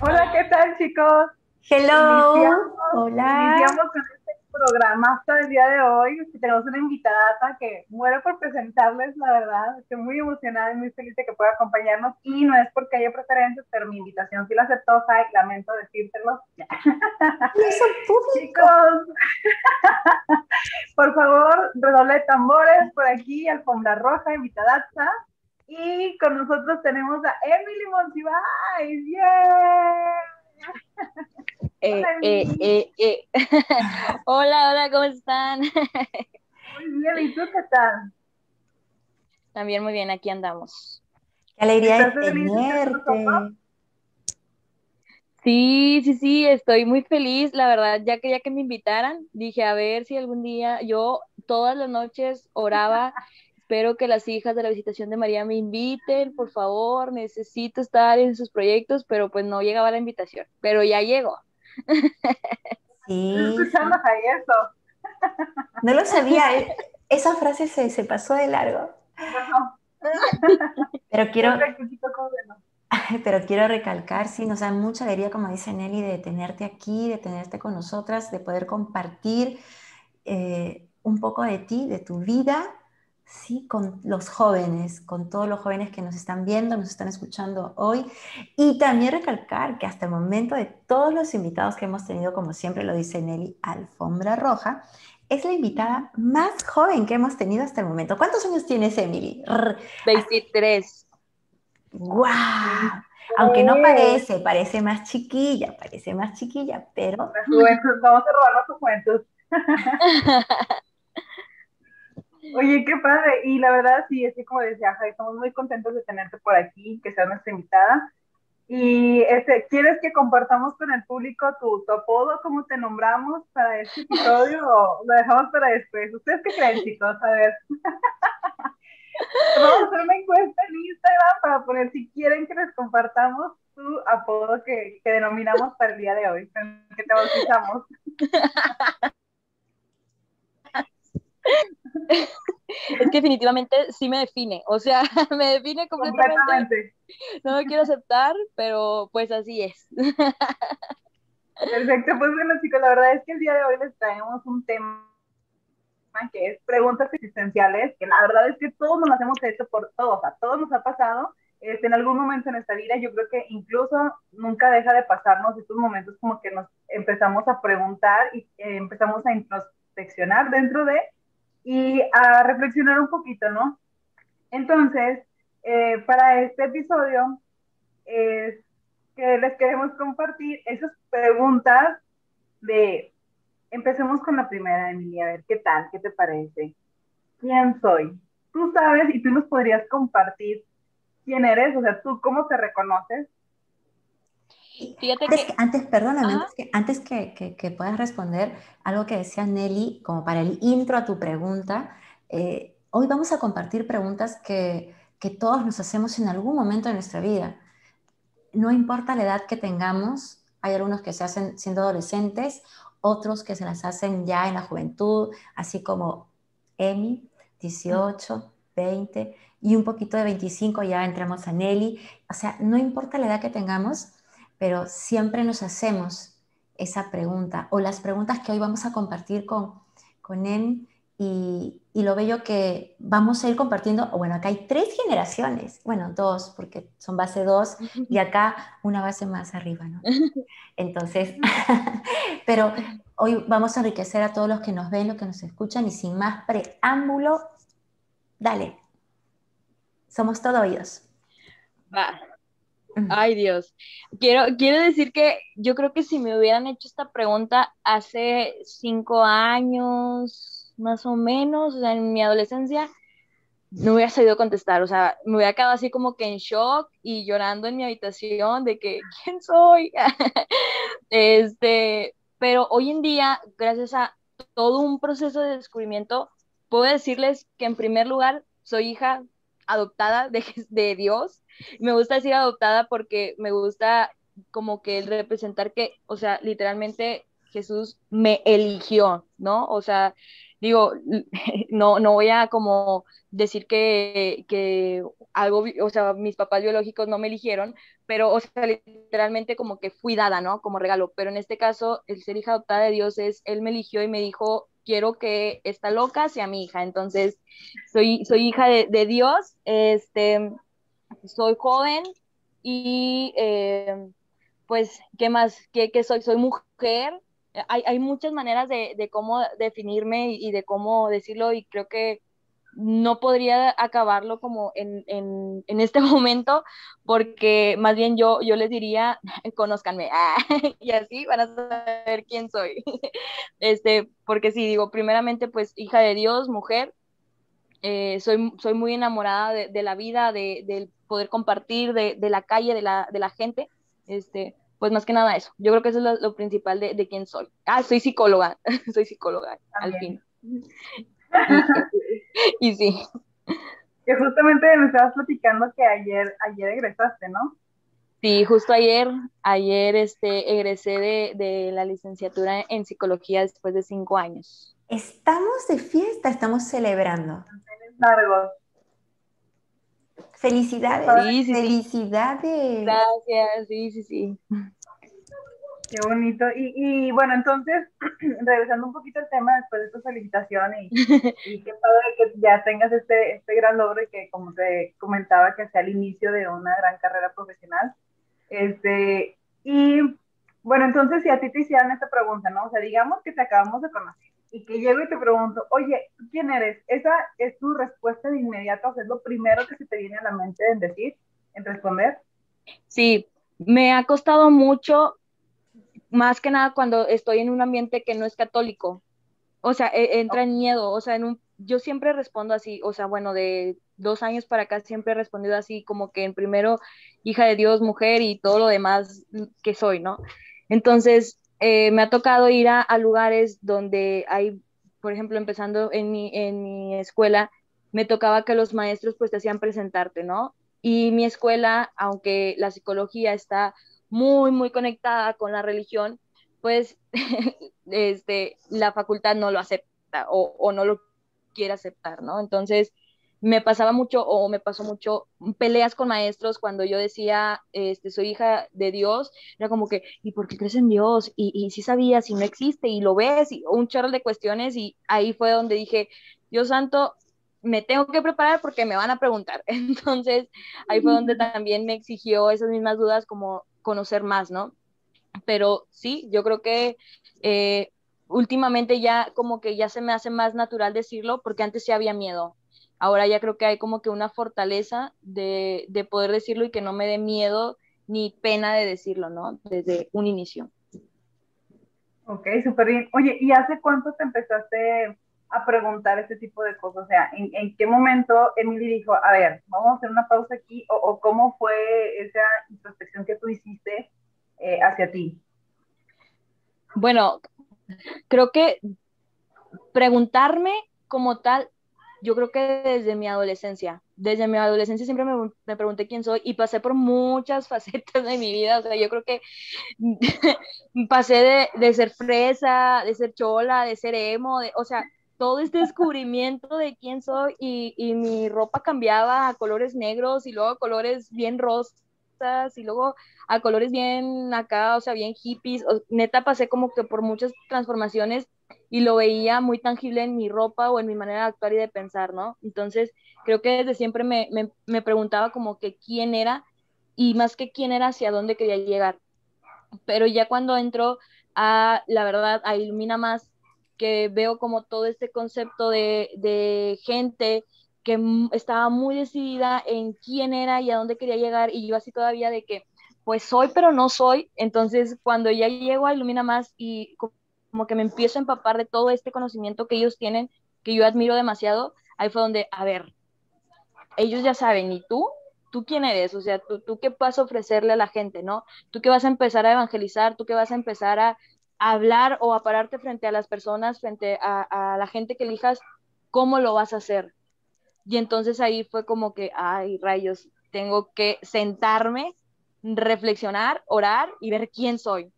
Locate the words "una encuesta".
130.00-130.62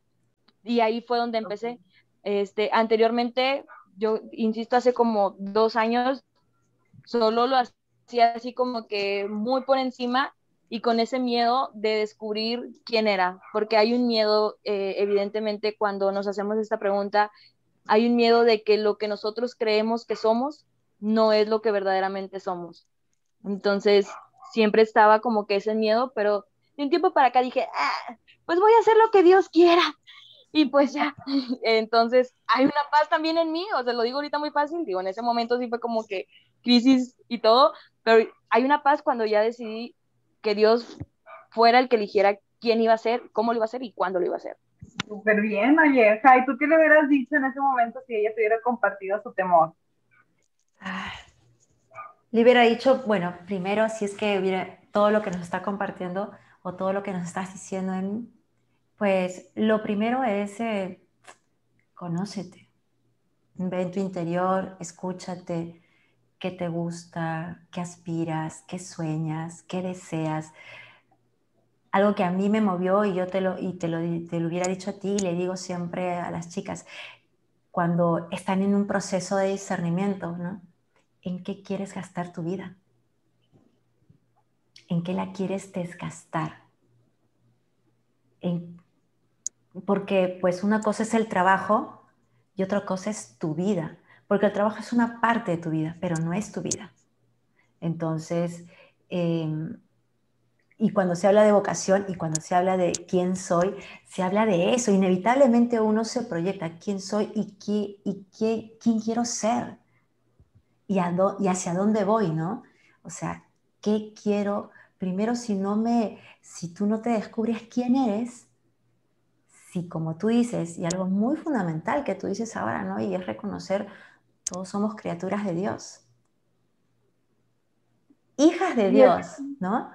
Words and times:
Y 0.63 0.81
ahí 0.81 1.01
fue 1.01 1.19
donde 1.19 1.39
empecé. 1.39 1.79
Este, 2.23 2.71
anteriormente 2.73 3.65
yo 3.97 4.21
insisto, 4.33 4.77
hace 4.77 4.93
como 4.93 5.37
dos 5.39 5.77
años, 5.77 6.25
solo 7.07 7.47
lo 7.47 7.57
hacía 7.57 8.35
así 8.35 8.53
como 8.53 8.87
que 8.87 9.27
muy 9.29 9.63
por 9.65 9.79
encima 9.79 10.35
y 10.69 10.81
con 10.81 11.01
ese 11.01 11.19
miedo 11.19 11.71
de 11.75 11.97
descubrir 11.97 12.71
quién 12.85 13.07
era, 13.07 13.41
porque 13.53 13.77
hay 13.77 13.95
un 13.95 14.07
miedo, 14.07 14.57
eh, 14.65 14.97
evidentemente, 14.99 15.77
cuando 15.77 16.11
nos 16.13 16.27
hacemos 16.27 16.59
esta 16.59 16.79
pregunta, 16.79 17.31
hay 17.87 18.07
un 18.07 18.17
miedo 18.17 18.45
de 18.45 18.63
que 18.63 18.79
lo 18.79 18.97
que 18.97 19.09
nosotros 19.09 19.55
creemos 19.55 20.07
que 20.07 20.17
somos 20.17 20.65
no 21.01 21.33
es 21.33 21.49
lo 21.49 21.61
que 21.61 21.71
verdaderamente 21.71 22.41
somos. 22.41 22.87
Entonces, 23.45 24.09
siempre 24.53 24.83
estaba 24.83 25.21
como 25.21 25.47
que 25.47 25.57
ese 25.57 25.75
miedo, 25.75 26.13
pero 26.15 26.47
de 26.77 26.85
un 26.85 26.91
tiempo 26.91 27.13
para 27.13 27.29
acá 27.29 27.43
dije, 27.43 27.69
ah, 27.75 28.17
pues 28.47 28.59
voy 28.59 28.73
a 28.73 28.81
hacer 28.81 28.97
lo 28.97 29.11
que 29.11 29.23
Dios 29.23 29.49
quiera. 29.49 29.83
Y 30.53 30.67
pues 30.67 30.93
ya, 30.93 31.15
entonces 31.63 32.35
hay 32.47 32.65
una 32.65 32.73
paz 32.91 33.09
también 33.09 33.39
en 33.39 33.51
mí, 33.53 33.67
o 33.77 33.83
sea, 33.83 33.93
lo 33.93 34.03
digo 34.03 34.19
ahorita 34.19 34.39
muy 34.39 34.51
fácil, 34.51 34.85
digo, 34.85 35.01
en 35.01 35.09
ese 35.09 35.21
momento 35.21 35.59
sí 35.59 35.69
fue 35.69 35.81
como 35.81 36.07
que 36.07 36.27
crisis 36.63 37.17
y 37.29 37.39
todo, 37.39 37.73
pero 38.05 38.31
hay 38.51 38.65
una 38.65 38.83
paz 38.83 39.03
cuando 39.03 39.27
ya 39.27 39.41
decidí 39.43 39.97
que 40.45 40.55
Dios 40.55 40.97
fuera 41.51 41.81
el 41.81 41.89
que 41.89 41.97
eligiera 41.97 42.39
quién 42.61 42.81
iba 42.81 42.93
a 42.93 42.99
ser, 42.99 43.23
cómo 43.33 43.53
lo 43.53 43.57
iba 43.57 43.65
a 43.65 43.67
hacer 43.67 43.83
y 43.83 43.93
cuándo 43.93 44.21
lo 44.21 44.27
iba 44.27 44.35
a 44.35 44.39
hacer. 44.39 44.57
Súper 45.09 45.41
bien, 45.41 45.77
oye, 45.79 46.21
¿y 46.23 46.45
tú 46.45 46.57
qué 46.59 46.67
le 46.67 46.77
hubieras 46.77 47.09
dicho 47.09 47.35
en 47.35 47.47
ese 47.47 47.61
momento 47.61 48.01
si 48.07 48.15
ella 48.15 48.31
te 48.35 48.43
hubiera 48.43 48.61
compartido 48.61 49.21
su 49.23 49.33
temor? 49.33 49.73
Ah, 50.81 51.13
le 52.31 52.43
hubiera 52.43 52.63
dicho, 52.63 53.03
bueno, 53.07 53.35
primero, 53.47 53.89
si 53.89 54.05
es 54.05 54.15
que 54.15 54.39
hubiera 54.39 54.79
todo 54.93 55.11
lo 55.11 55.23
que 55.23 55.31
nos 55.31 55.41
está 55.41 55.63
compartiendo 55.63 56.31
o 56.63 56.75
todo 56.75 56.93
lo 56.93 57.03
que 57.03 57.13
nos 57.13 57.25
estás 57.25 57.53
diciendo 57.53 57.95
en 57.95 58.33
pues 58.97 59.51
lo 59.55 59.83
primero 59.83 60.23
es 60.23 60.61
eh, 60.61 61.01
conócete, 61.95 62.69
ve 63.55 63.83
en 63.83 63.91
tu 63.91 64.01
interior, 64.01 64.77
escúchate, 64.79 65.83
qué 66.39 66.51
te 66.51 66.69
gusta, 66.69 67.63
qué 67.71 67.81
aspiras, 67.81 68.65
qué 68.69 68.79
sueñas, 68.79 69.63
qué 69.63 69.83
deseas. 69.83 70.53
Algo 71.91 72.15
que 72.15 72.25
a 72.25 72.31
mí 72.31 72.49
me 72.49 72.61
movió 72.61 73.05
y 73.05 73.15
yo 73.15 73.27
te 73.27 73.41
lo, 73.41 73.59
y 73.59 73.75
te 73.75 73.89
lo, 73.89 73.99
te 73.99 74.41
lo 74.41 74.49
hubiera 74.49 74.69
dicho 74.69 74.91
a 74.91 74.99
ti, 74.99 75.17
y 75.17 75.19
le 75.21 75.35
digo 75.35 75.57
siempre 75.57 76.15
a 76.15 76.31
las 76.31 76.49
chicas, 76.51 76.87
cuando 77.71 78.29
están 78.31 78.63
en 78.63 78.75
un 78.75 78.87
proceso 78.87 79.37
de 79.37 79.49
discernimiento, 79.49 80.37
¿no? 80.37 80.61
¿En 81.23 81.43
qué 81.43 81.63
quieres 81.63 81.95
gastar 81.95 82.33
tu 82.33 82.43
vida? 82.43 82.77
¿En 84.89 85.03
qué 85.03 85.15
la 85.15 85.33
quieres 85.33 85.73
desgastar? 85.73 86.63
¿En, 88.41 88.81
porque 89.87 90.39
pues 90.41 90.63
una 90.63 90.81
cosa 90.81 91.03
es 91.05 91.15
el 91.15 91.29
trabajo 91.29 92.05
y 92.55 92.63
otra 92.63 92.85
cosa 92.85 93.11
es 93.11 93.39
tu 93.39 93.55
vida 93.55 93.99
porque 94.35 94.47
el 94.47 94.53
trabajo 94.53 94.81
es 94.81 94.93
una 94.93 95.21
parte 95.21 95.53
de 95.53 95.59
tu 95.59 95.71
vida, 95.71 95.97
pero 96.01 96.17
no 96.17 96.33
es 96.33 96.51
tu 96.51 96.61
vida. 96.61 96.93
Entonces, 97.81 98.65
em, 99.09 99.79
y 100.77 100.91
cuando 100.91 101.15
se 101.15 101.29
habla 101.29 101.45
de 101.45 101.53
vocación 101.53 102.05
y 102.09 102.17
cuando 102.17 102.41
se 102.41 102.57
habla 102.57 102.77
de 102.77 102.91
quién 103.09 103.37
soy, 103.37 103.77
se 104.09 104.25
habla 104.25 104.45
de 104.45 104.75
eso. 104.75 104.91
Inevitablemente 104.91 105.79
uno 105.79 106.05
se 106.05 106.23
proyecta 106.23 106.81
quién 106.81 106.99
soy 106.99 107.31
y, 107.37 107.53
qué, 107.65 108.01
y 108.03 108.27
qué, 108.37 108.77
quién 108.83 108.99
quiero 108.99 109.25
ser 109.25 109.79
y, 110.89 110.95
y 110.97 111.49
hacia 111.49 111.73
dónde 111.73 112.03
voy, 112.03 112.33
¿no? 112.33 112.65
O 113.05 113.11
sea, 113.11 113.45
¿qué 113.81 114.15
quiero? 114.21 114.71
Primero, 114.99 115.37
si, 115.37 115.55
no 115.55 115.77
me, 115.77 116.19
si 116.41 116.75
tú 116.75 116.87
no 116.87 117.01
te 117.03 117.11
descubres 117.11 117.63
quién 117.73 117.95
eres, 117.95 118.49
si 119.71 119.87
como 119.87 120.17
tú 120.17 120.27
dices, 120.27 120.77
y 120.77 120.87
algo 120.87 121.07
muy 121.07 121.37
fundamental 121.37 122.03
que 122.03 122.17
tú 122.17 122.27
dices 122.27 122.57
ahora, 122.57 122.83
¿no? 122.83 123.01
Y 123.01 123.15
es 123.15 123.25
reconocer 123.27 123.87
todos 124.45 124.69
somos 124.69 124.95
criaturas 124.95 125.45
de 125.45 125.55
Dios. 125.55 126.01
Hijas 128.37 128.77
de 128.77 128.91
Dios, 128.91 129.27
¿no? 129.61 129.91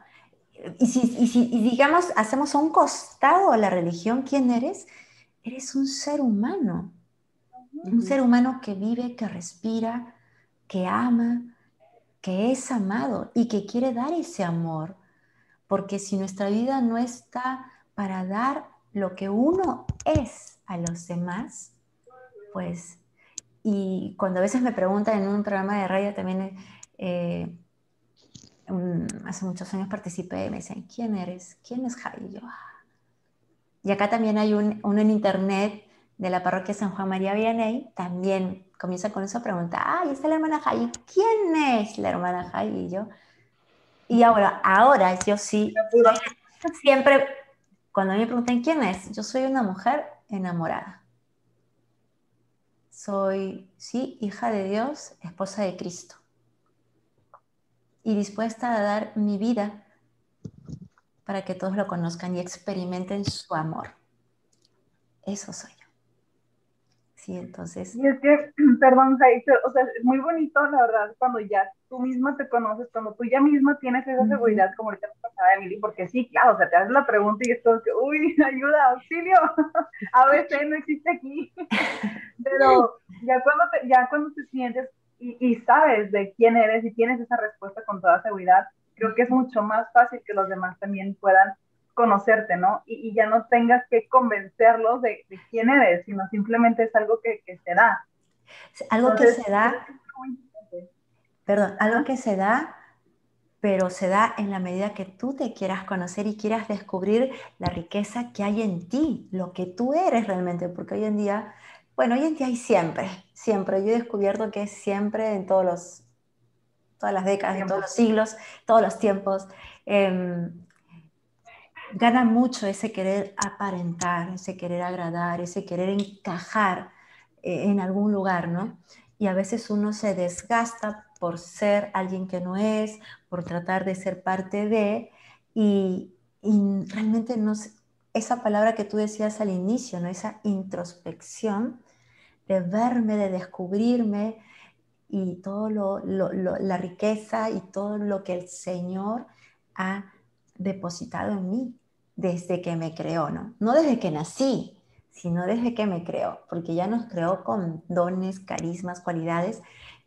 Y 0.79 0.87
si, 0.87 1.47
digamos, 1.61 2.07
hacemos 2.15 2.53
a 2.55 2.57
un 2.57 2.71
costado 2.71 3.51
a 3.51 3.57
la 3.57 3.69
religión, 3.69 4.23
¿quién 4.23 4.51
eres? 4.51 4.87
Eres 5.43 5.75
un 5.75 5.87
ser 5.87 6.19
humano. 6.19 6.91
Un 7.71 8.01
ser 8.01 8.21
humano 8.21 8.59
que 8.61 8.73
vive, 8.73 9.15
que 9.15 9.27
respira, 9.27 10.15
que 10.67 10.85
ama, 10.85 11.55
que 12.21 12.51
es 12.51 12.71
amado 12.71 13.31
y 13.33 13.47
que 13.47 13.65
quiere 13.65 13.93
dar 13.93 14.11
ese 14.11 14.43
amor. 14.43 14.95
Porque 15.67 15.99
si 15.99 16.17
nuestra 16.17 16.49
vida 16.49 16.81
no 16.81 16.97
está 16.97 17.71
para 17.95 18.25
dar 18.25 18.69
lo 18.91 19.15
que 19.15 19.29
uno 19.29 19.85
es 20.03 20.59
a 20.65 20.77
los 20.77 21.07
demás, 21.07 21.73
pues 22.51 22.97
y 23.63 24.15
cuando 24.17 24.39
a 24.39 24.41
veces 24.41 24.61
me 24.61 24.71
preguntan 24.71 25.21
en 25.21 25.27
un 25.27 25.43
programa 25.43 25.77
de 25.77 25.87
radio 25.87 26.13
también, 26.13 26.55
eh, 26.97 27.51
hace 29.25 29.45
muchos 29.45 29.73
años 29.73 29.87
participé 29.89 30.45
y 30.45 30.49
me 30.49 30.57
dicen, 30.57 30.83
¿quién 30.93 31.15
eres? 31.15 31.57
¿Quién 31.67 31.85
es 31.85 31.95
Jai? 31.95 32.25
Y, 32.29 32.33
yo, 32.33 32.39
ah". 32.43 32.83
y 33.83 33.91
acá 33.91 34.09
también 34.09 34.37
hay 34.37 34.53
un, 34.53 34.79
uno 34.83 35.01
en 35.01 35.09
internet 35.09 35.83
de 36.17 36.29
la 36.29 36.43
parroquia 36.43 36.73
San 36.73 36.91
Juan 36.91 37.09
María 37.09 37.33
Vianney, 37.33 37.91
también 37.95 38.65
comienza 38.77 39.11
con 39.11 39.23
esa 39.23 39.41
pregunta, 39.41 39.77
ah, 39.81 40.03
y 40.05 40.11
está 40.11 40.27
la 40.27 40.35
hermana 40.35 40.59
Jai, 40.59 40.91
¿quién 41.11 41.55
es 41.55 41.97
la 41.97 42.09
hermana 42.09 42.49
Jai? 42.49 42.85
Y 42.85 42.89
yo, 42.89 43.07
y 44.07 44.23
ahora, 44.23 44.61
ahora 44.63 45.17
yo 45.19 45.37
sí, 45.37 45.73
siempre, 46.81 47.25
cuando 47.91 48.13
me 48.13 48.25
preguntan 48.25 48.61
quién 48.61 48.83
es, 48.83 49.11
yo 49.11 49.23
soy 49.23 49.43
una 49.43 49.63
mujer 49.63 50.05
enamorada 50.29 50.98
soy, 52.99 53.71
sí, 53.77 54.17
hija 54.19 54.51
de 54.51 54.65
Dios, 54.65 55.17
esposa 55.23 55.63
de 55.63 55.77
Cristo. 55.77 56.15
Y 58.03 58.13
dispuesta 58.13 58.75
a 58.75 58.81
dar 58.81 59.15
mi 59.15 59.37
vida 59.37 59.85
para 61.23 61.45
que 61.45 61.55
todos 61.55 61.77
lo 61.77 61.87
conozcan 61.87 62.35
y 62.35 62.41
experimenten 62.41 63.23
su 63.23 63.55
amor. 63.55 63.91
Eso 65.25 65.53
soy 65.53 65.71
yo. 65.79 65.87
Sí, 67.15 67.37
entonces. 67.37 67.95
Y 67.95 68.05
es 68.05 68.19
que, 68.19 68.51
perdón, 68.81 69.13
o 69.13 69.17
sea, 69.71 69.83
es 69.83 70.03
muy 70.03 70.19
bonito, 70.19 70.61
la 70.65 70.81
verdad, 70.81 71.15
cuando 71.17 71.39
ya 71.39 71.71
tú 71.87 71.99
misma 71.99 72.35
te 72.35 72.49
conoces, 72.49 72.89
cuando 72.91 73.13
tú 73.13 73.23
ya 73.23 73.39
misma 73.39 73.79
tienes 73.79 74.05
esa 74.05 74.27
seguridad, 74.27 74.73
como 74.75 74.89
ahorita 74.89 75.07
me 75.07 75.21
pasaba 75.21 75.53
Emily, 75.53 75.77
porque 75.79 76.09
sí, 76.09 76.27
claro, 76.27 76.55
o 76.55 76.57
sea, 76.57 76.69
te 76.69 76.75
haces 76.75 76.91
la 76.91 77.05
pregunta 77.05 77.45
y 77.47 77.51
es 77.51 77.63
todo 77.63 77.81
que, 77.81 77.91
uy, 77.93 78.35
ayuda, 78.45 78.91
auxilio, 78.91 79.37
a 80.13 80.29
veces 80.31 80.67
no 80.67 80.75
existe 80.75 81.09
aquí. 81.09 81.53
Pero 82.43 82.99
ya 83.23 83.41
cuando 83.41 83.63
te, 83.71 83.87
ya 83.87 84.07
cuando 84.09 84.31
te 84.33 84.45
sientes 84.45 84.89
y, 85.19 85.37
y, 85.39 85.55
sabes 85.61 86.11
de 86.11 86.33
quién 86.37 86.55
eres 86.55 86.85
y 86.85 86.91
tienes 86.91 87.19
esa 87.19 87.37
respuesta 87.37 87.83
con 87.85 87.99
toda 87.99 88.21
seguridad, 88.21 88.67
creo 88.95 89.13
que 89.15 89.23
es 89.23 89.29
mucho 89.29 89.61
más 89.61 89.91
fácil 89.91 90.21
que 90.25 90.33
los 90.33 90.47
demás 90.47 90.79
también 90.79 91.15
puedan 91.15 91.53
conocerte, 91.93 92.55
¿no? 92.55 92.81
Y, 92.85 93.09
y 93.09 93.13
ya 93.13 93.25
no 93.25 93.45
tengas 93.47 93.83
que 93.89 94.07
convencerlos 94.07 95.01
de, 95.01 95.25
de, 95.29 95.39
quién 95.49 95.69
eres, 95.69 96.05
sino 96.05 96.25
simplemente 96.29 96.83
es 96.83 96.95
algo 96.95 97.19
que, 97.21 97.41
que 97.45 97.57
se 97.57 97.75
da. 97.75 98.05
Algo 98.89 99.15
que 99.15 99.27
se 99.27 99.51
da, 99.51 99.85
perdón, 101.43 101.75
algo 101.79 102.05
que 102.05 102.15
se 102.15 102.35
da, 102.35 102.75
pero 103.59 103.89
se 103.89 104.07
da 104.07 104.33
en 104.37 104.49
la 104.49 104.59
medida 104.59 104.93
que 104.93 105.05
tú 105.05 105.35
te 105.35 105.53
quieras 105.53 105.83
conocer 105.83 106.25
y 106.27 106.37
quieras 106.37 106.67
descubrir 106.67 107.33
la 107.57 107.67
riqueza 107.67 108.31
que 108.31 108.43
hay 108.43 108.61
en 108.61 108.87
ti, 108.87 109.27
lo 109.31 109.51
que 109.51 109.65
tú 109.65 109.93
eres 109.93 110.27
realmente, 110.27 110.69
porque 110.69 110.95
hoy 110.95 111.03
en 111.03 111.17
día 111.17 111.53
bueno, 111.99 112.15
hoy 112.15 112.23
en 112.23 112.35
día 112.37 112.47
hay 112.47 112.55
siempre, 112.55 113.09
siempre. 113.33 113.83
Yo 113.83 113.89
he 113.89 113.97
descubierto 113.99 114.49
que 114.51 114.67
siempre 114.67 115.35
en 115.35 115.45
todos 115.45 115.65
los, 115.65 116.03
todas 116.97 117.13
las 117.13 117.25
décadas, 117.25 117.57
en 117.57 117.67
todos 117.67 117.81
los 117.81 117.91
siglos, 117.91 118.37
todos 118.65 118.81
los 118.81 118.99
tiempos. 118.99 119.49
Em, 119.85 120.65
gana 121.91 122.23
mucho 122.23 122.67
ese 122.67 122.93
querer 122.93 123.35
aparentar, 123.35 124.29
ese 124.29 124.55
querer 124.55 124.81
agradar, 124.81 125.41
ese 125.41 125.65
querer 125.65 125.89
encajar 125.89 126.91
eh, 127.43 127.65
en 127.65 127.81
algún 127.81 128.13
lugar, 128.13 128.47
¿no? 128.47 128.77
Y 129.17 129.27
a 129.27 129.33
veces 129.33 129.69
uno 129.69 129.91
se 129.91 130.15
desgasta 130.15 131.05
por 131.19 131.37
ser 131.37 131.91
alguien 131.93 132.29
que 132.29 132.39
no 132.39 132.55
es, 132.55 132.97
por 133.27 133.43
tratar 133.43 133.83
de 133.83 133.95
ser 133.95 134.23
parte 134.23 134.69
de, 134.69 135.11
y, 135.53 136.13
y 136.41 136.85
realmente 136.87 137.35
no, 137.35 137.55
esa 138.13 138.41
palabra 138.41 138.73
que 138.75 138.85
tú 138.85 138.95
decías 138.95 139.41
al 139.41 139.49
inicio, 139.49 139.99
¿no? 139.99 140.07
esa 140.07 140.39
introspección, 140.43 141.81
de 142.49 142.61
verme, 142.61 143.15
de 143.15 143.29
descubrirme 143.29 144.37
y 145.07 145.35
todo 145.35 145.69
lo, 145.69 145.99
la 146.03 146.77
riqueza 146.77 147.51
y 147.51 147.61
todo 147.61 147.99
lo 147.99 148.23
que 148.23 148.33
el 148.33 148.47
Señor 148.47 149.27
ha 149.75 150.11
depositado 150.55 151.31
en 151.31 151.49
mí 151.49 151.75
desde 152.15 152.61
que 152.61 152.75
me 152.75 152.95
creó, 152.95 153.29
¿no? 153.29 153.53
No 153.59 153.73
desde 153.73 153.99
que 153.99 154.09
nací, 154.09 154.75
sino 155.11 155.45
desde 155.45 155.75
que 155.75 155.85
me 155.85 156.03
creó, 156.03 156.39
porque 156.49 156.73
ya 156.73 156.87
nos 156.87 157.05
creó 157.05 157.43
con 157.43 157.83
dones, 157.87 158.39
carismas, 158.39 158.99
cualidades 158.99 159.61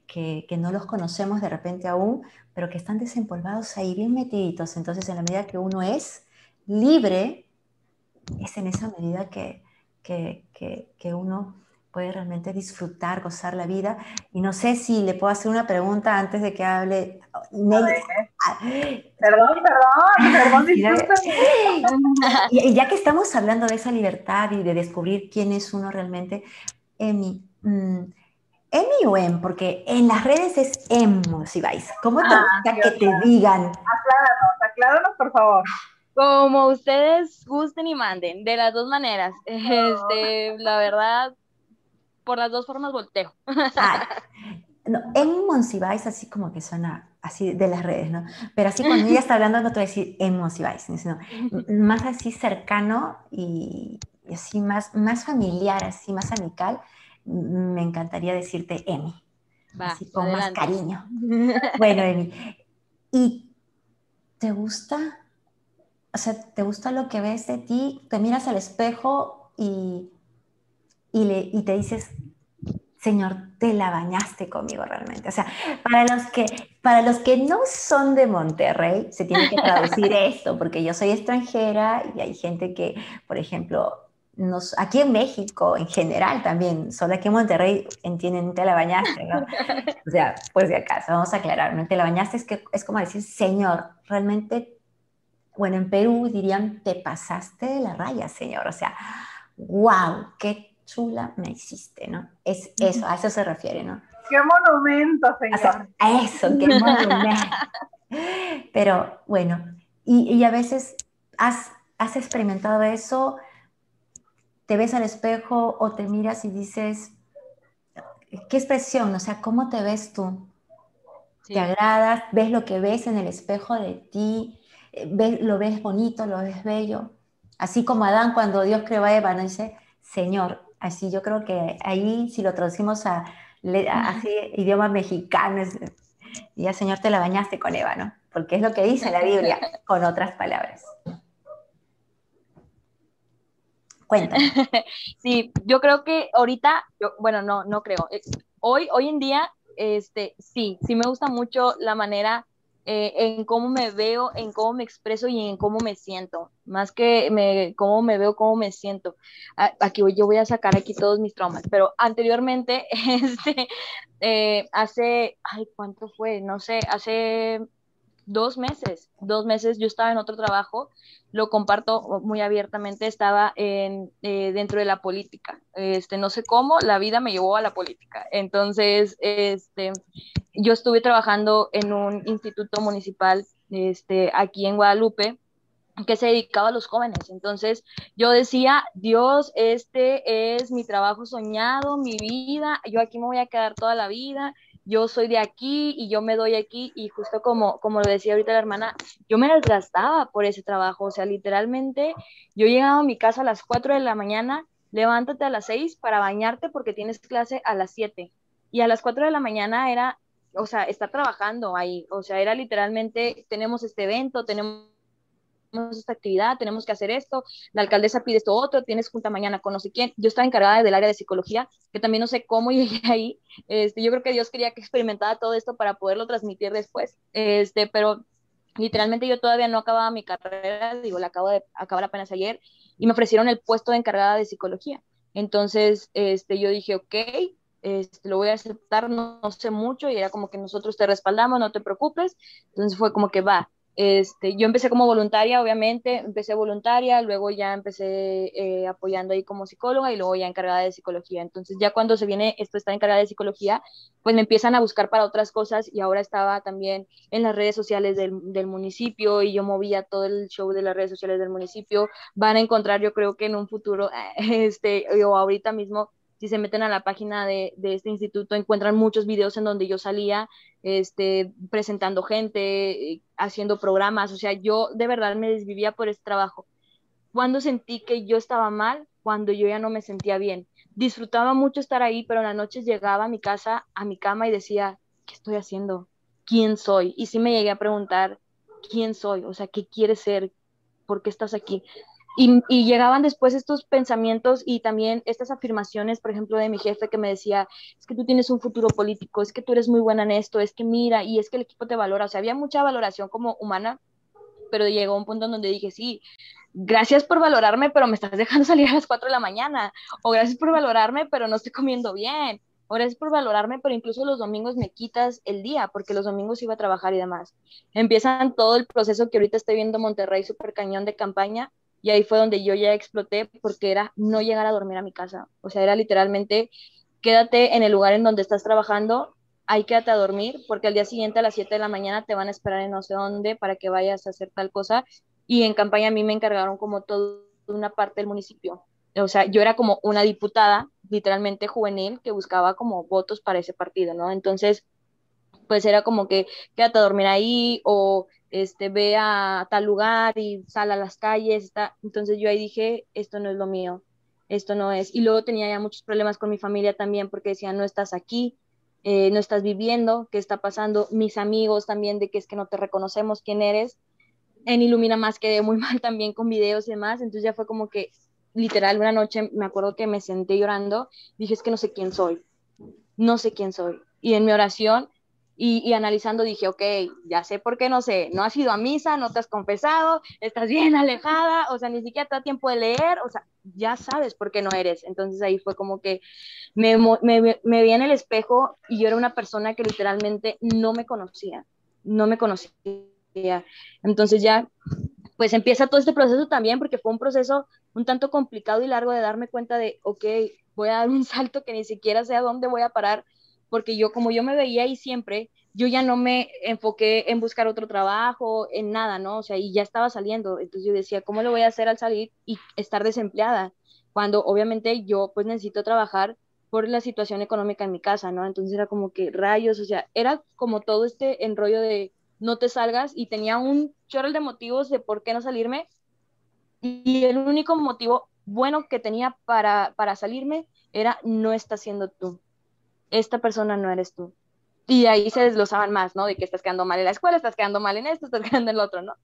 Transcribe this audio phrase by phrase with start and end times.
[0.09, 2.23] que, que, no los conocemos de repente aún,
[2.55, 4.77] pero que están desempolvados ahí, bien metiditos.
[4.77, 6.27] Entonces, en la medida que uno es
[6.67, 7.47] libre,
[8.41, 9.63] es en esa medida que,
[10.03, 10.45] que,
[10.99, 11.62] que uno
[11.93, 13.99] puede realmente disfrutar, gozar la vida.
[14.33, 17.21] Y no sé si le puedo hacer una pregunta antes de que hable.
[19.19, 20.67] Perdón, perdón, perdón,
[22.51, 26.45] y, ya que estamos hablando de esa libertad y de descubrir quién es uno realmente,
[26.99, 28.05] Emi, mm,
[28.71, 31.93] Emi o Em, porque en las redes es Emo, si vais.
[32.03, 33.67] ¿Cómo te ah, gusta que te digan?
[33.67, 35.65] Acláranos, acláranos, por favor.
[36.15, 39.35] Como ustedes gusten y manden, de las dos maneras.
[39.45, 41.35] Este, la verdad,
[42.25, 43.35] por las dos formas volteo.
[43.47, 44.09] Ah,
[44.87, 48.25] no, en Monsiváis así como que suena así de las redes, ¿no?
[48.55, 51.19] Pero así cuando ella está hablando no te voy a decir en Monsiváis, sino
[51.69, 54.01] más así cercano y,
[54.31, 56.81] así más, más familiar, así más amical,
[57.25, 59.15] me encantaría decirte Emi.
[59.79, 61.09] así con más cariño.
[61.79, 62.33] Bueno, Emi,
[63.13, 63.51] ¿y
[64.39, 65.21] te gusta?
[66.13, 68.07] O sea, ¿te gusta lo que ves de ti?
[68.11, 70.12] Te miras al espejo y
[71.13, 72.11] y, le, y te dices,
[73.03, 75.29] Señor, te la bañaste conmigo realmente.
[75.29, 75.47] O sea,
[75.83, 76.47] para los que,
[76.83, 81.11] para los que no son de Monterrey, se tiene que traducir esto, porque yo soy
[81.11, 82.95] extranjera y hay gente que,
[83.27, 83.93] por ejemplo,
[84.37, 89.25] nos, aquí en México en general también, solo aquí en Monterrey entienden te la bañaste,
[89.25, 89.41] ¿no?
[89.41, 91.87] O sea, pues de acaso, vamos a aclarar, ¿no?
[91.89, 94.79] Te la bañaste es, que, es como decir, Señor, realmente,
[95.57, 98.67] bueno, en Perú dirían, te pasaste de la raya, Señor.
[98.69, 98.95] O sea,
[99.57, 102.29] wow, qué chula me hiciste, ¿no?
[102.45, 104.03] Es eso, a eso se refiere, ¿no?
[104.29, 105.89] ¡Qué monumento, señor!
[105.99, 107.57] a eso, qué monumento.
[108.73, 109.65] Pero bueno,
[110.05, 110.97] y, a veces
[111.39, 113.37] has, has experimentado eso,
[114.67, 117.13] te ves al espejo o te miras y dices,
[118.49, 119.15] ¿qué expresión?
[119.15, 120.49] O sea, ¿cómo te ves tú?
[121.47, 122.23] ¿Te agradas?
[122.33, 124.61] ¿Ves lo que ves en el espejo de ti?
[125.07, 126.27] ¿Ves, ¿Lo ves bonito?
[126.27, 127.11] ¿Lo ves bello?
[127.59, 129.43] Así como Adán cuando Dios creó a Eva, ¿no?
[129.43, 133.25] dice, Señor, Así yo creo que ahí, si lo traducimos a,
[133.93, 135.63] así, idioma mexicano,
[136.57, 138.13] ya Señor te la bañaste con Eva, ¿no?
[138.33, 140.85] Porque es lo que dice la Biblia, con otras palabras.
[144.09, 144.51] Cuéntame.
[145.19, 146.85] Sí, yo creo que ahorita,
[147.21, 148.09] bueno, no, no creo.
[148.11, 148.21] Eh,
[148.59, 152.45] hoy, hoy en día, este, sí, sí me gusta mucho la manera
[152.85, 156.93] eh, en cómo me veo, en cómo me expreso y en cómo me siento, más
[156.93, 159.17] que me, cómo me veo, cómo me siento.
[159.57, 162.87] Aquí yo voy a sacar aquí todos mis traumas, pero anteriormente,
[163.23, 163.69] este,
[164.21, 166.41] eh, hace, ay, ¿cuánto fue?
[166.41, 167.61] No sé, hace
[168.33, 170.89] dos meses, dos meses yo estaba en otro trabajo,
[171.33, 175.61] lo comparto muy abiertamente, estaba en, eh, dentro de la política.
[175.75, 178.27] Este, no sé cómo, la vida me llevó a la política.
[178.31, 179.93] Entonces, este,
[180.55, 185.39] yo estuve trabajando en un instituto municipal este, aquí en Guadalupe
[186.07, 187.29] que se dedicaba a los jóvenes.
[187.29, 187.85] Entonces
[188.17, 193.47] yo decía, Dios, este es mi trabajo soñado, mi vida, yo aquí me voy a
[193.47, 197.41] quedar toda la vida yo soy de aquí y yo me doy aquí y justo
[197.43, 198.97] como, como lo decía ahorita la hermana,
[199.29, 202.15] yo me desgastaba por ese trabajo, o sea, literalmente
[202.55, 205.97] yo llegaba a mi casa a las 4 de la mañana, levántate a las 6
[205.97, 208.33] para bañarte porque tienes clase a las 7
[208.71, 210.19] y a las 4 de la mañana era,
[210.55, 214.92] o sea, estar trabajando ahí, o sea, era literalmente, tenemos este evento, tenemos
[215.91, 219.73] esta actividad, tenemos que hacer esto, la alcaldesa pide esto otro, tienes junta mañana con
[219.73, 220.13] no sé quién.
[220.17, 223.41] Yo estaba encargada del área de psicología, que también no sé cómo llegué ahí.
[223.69, 227.19] Este, yo creo que Dios quería que experimentara todo esto para poderlo transmitir después.
[227.33, 228.25] Este, pero
[228.77, 232.61] literalmente yo todavía no acababa mi carrera, digo, la acabo de acabar apenas ayer,
[232.99, 235.03] y me ofrecieron el puesto de encargada de psicología.
[235.35, 237.15] Entonces, este, yo dije, ok,
[237.83, 241.07] este, lo voy a aceptar, no, no, sé mucho, y era como que nosotros te
[241.07, 242.37] respaldamos, no te preocupes.
[242.69, 247.75] Entonces fue como que va, este, yo empecé como voluntaria, obviamente, empecé voluntaria, luego ya
[247.75, 251.43] empecé eh, apoyando ahí como psicóloga y luego ya encargada de psicología.
[251.43, 253.83] Entonces ya cuando se viene esto está encargada de psicología,
[254.23, 257.75] pues me empiezan a buscar para otras cosas y ahora estaba también en las redes
[257.75, 261.51] sociales del, del municipio y yo movía todo el show de las redes sociales del
[261.51, 262.09] municipio.
[262.35, 266.11] Van a encontrar, yo creo que en un futuro, este, o ahorita mismo,
[266.43, 269.87] si se meten a la página de, de, este instituto, encuentran muchos videos en donde
[269.87, 270.51] yo salía
[270.83, 276.67] este, presentando gente, haciendo programas, o sea, yo de verdad me desvivía por este trabajo.
[277.33, 280.67] Cuando sentí que yo estaba mal, cuando yo ya no me sentía bien.
[280.97, 284.49] Disfrutaba mucho estar ahí, pero en las noches llegaba a mi casa, a mi cama
[284.49, 286.09] y decía, ¿qué estoy haciendo?
[286.45, 287.15] ¿Quién soy?
[287.17, 288.41] Y sí me llegué a preguntar,
[288.91, 289.45] ¿quién soy?
[289.45, 290.53] O sea, ¿qué quieres ser?
[291.07, 291.85] ¿Por qué estás aquí?
[292.37, 297.19] Y, llegaban después estos pensamientos y también estas afirmaciones, por ejemplo, de mi jefe que
[297.19, 297.69] me decía,
[297.99, 300.61] es que tú tienes un futuro político, es que tú eres muy buena en esto,
[300.61, 302.25] es que mira, y es que el equipo te valora.
[302.25, 304.01] O sea, había mucha valoración como humana,
[304.71, 306.23] pero llegó un punto en donde dije, sí,
[306.73, 309.93] gracias por valorarme, pero me estás dejando salir a las 4 de la mañana,
[310.23, 314.25] o gracias por valorarme, pero no estoy comiendo bien, o gracias por valorarme, pero incluso
[314.25, 317.55] los domingos me quitas el día, porque los domingos iba a trabajar y demás.
[317.95, 321.71] Empiezan todo el proceso que ahorita estoy viendo Monterrey, super cañón de campaña,
[322.03, 325.13] y ahí fue donde yo ya exploté, porque era no llegar a dormir a mi
[325.13, 326.71] casa, o sea, era literalmente,
[327.21, 329.35] quédate en el lugar en donde estás trabajando,
[329.67, 332.35] ahí quédate a dormir, porque al día siguiente a las 7 de la mañana te
[332.35, 335.05] van a esperar en no sé dónde para que vayas a hacer tal cosa,
[335.47, 338.83] y en campaña a mí me encargaron como toda una parte del municipio.
[339.15, 343.75] O sea, yo era como una diputada, literalmente juvenil, que buscaba como votos para ese
[343.75, 344.31] partido, ¿no?
[344.31, 344.85] Entonces,
[345.69, 350.65] pues era como que quédate a dormir ahí o este, ve a tal lugar y
[350.69, 351.65] sal a las calles.
[351.65, 351.97] Está.
[352.05, 354.05] Entonces yo ahí dije, esto no es lo mío,
[354.49, 355.13] esto no es.
[355.15, 358.57] Y luego tenía ya muchos problemas con mi familia también porque decían, no estás aquí,
[359.03, 361.09] eh, no estás viviendo, ¿qué está pasando?
[361.11, 363.99] Mis amigos también de que es que no te reconocemos quién eres
[364.67, 367.89] en Ilumina Más quedé muy mal también con videos y demás, entonces ya fue como
[367.89, 368.11] que
[368.55, 372.13] literal una noche me acuerdo que me senté llorando, dije es que no sé quién
[372.13, 372.43] soy,
[373.17, 374.01] no sé quién soy.
[374.21, 375.09] Y en mi oración
[375.57, 376.83] y, analizando dije, ok,
[377.25, 380.23] ya sé por qué no sé, no has ido a misa, no te has confesado,
[380.41, 383.97] estás bien alejada, o sea, ni siquiera te da tiempo de leer, o sea, ya
[383.97, 385.05] sabes por qué no eres.
[385.05, 386.21] Entonces ahí fue como que
[386.75, 390.93] me, me, me vi en el espejo y yo era una persona que literalmente no
[390.93, 391.65] me conocía,
[392.03, 392.73] no me conocía
[394.03, 394.69] entonces ya,
[395.37, 399.13] pues empieza todo este proceso también, porque fue un proceso un tanto complicado y largo
[399.13, 400.25] de darme cuenta de, ok,
[400.75, 403.25] voy a dar un salto que ni siquiera sé a dónde voy a parar,
[403.73, 407.67] porque yo como yo me veía ahí siempre, yo ya no me enfoqué en buscar
[407.67, 409.39] otro trabajo, en nada, ¿no?
[409.39, 411.97] O sea, y ya estaba saliendo, entonces yo decía, ¿cómo lo voy a hacer al
[411.97, 413.73] salir y estar desempleada?
[414.13, 416.37] Cuando obviamente yo pues necesito trabajar
[416.69, 418.45] por la situación económica en mi casa, ¿no?
[418.45, 422.69] Entonces era como que rayos, o sea, era como todo este enrollo de no te
[422.69, 425.89] salgas y tenía un chorro de motivos de por qué no salirme
[426.83, 432.39] y el único motivo bueno que tenía para, para salirme era no estás siendo tú,
[433.13, 434.35] esta persona no eres tú.
[434.89, 436.27] Y ahí se desglosaban más, ¿no?
[436.27, 438.71] De que estás quedando mal en la escuela, estás quedando mal en esto, estás quedando
[438.73, 439.15] en lo otro, ¿no?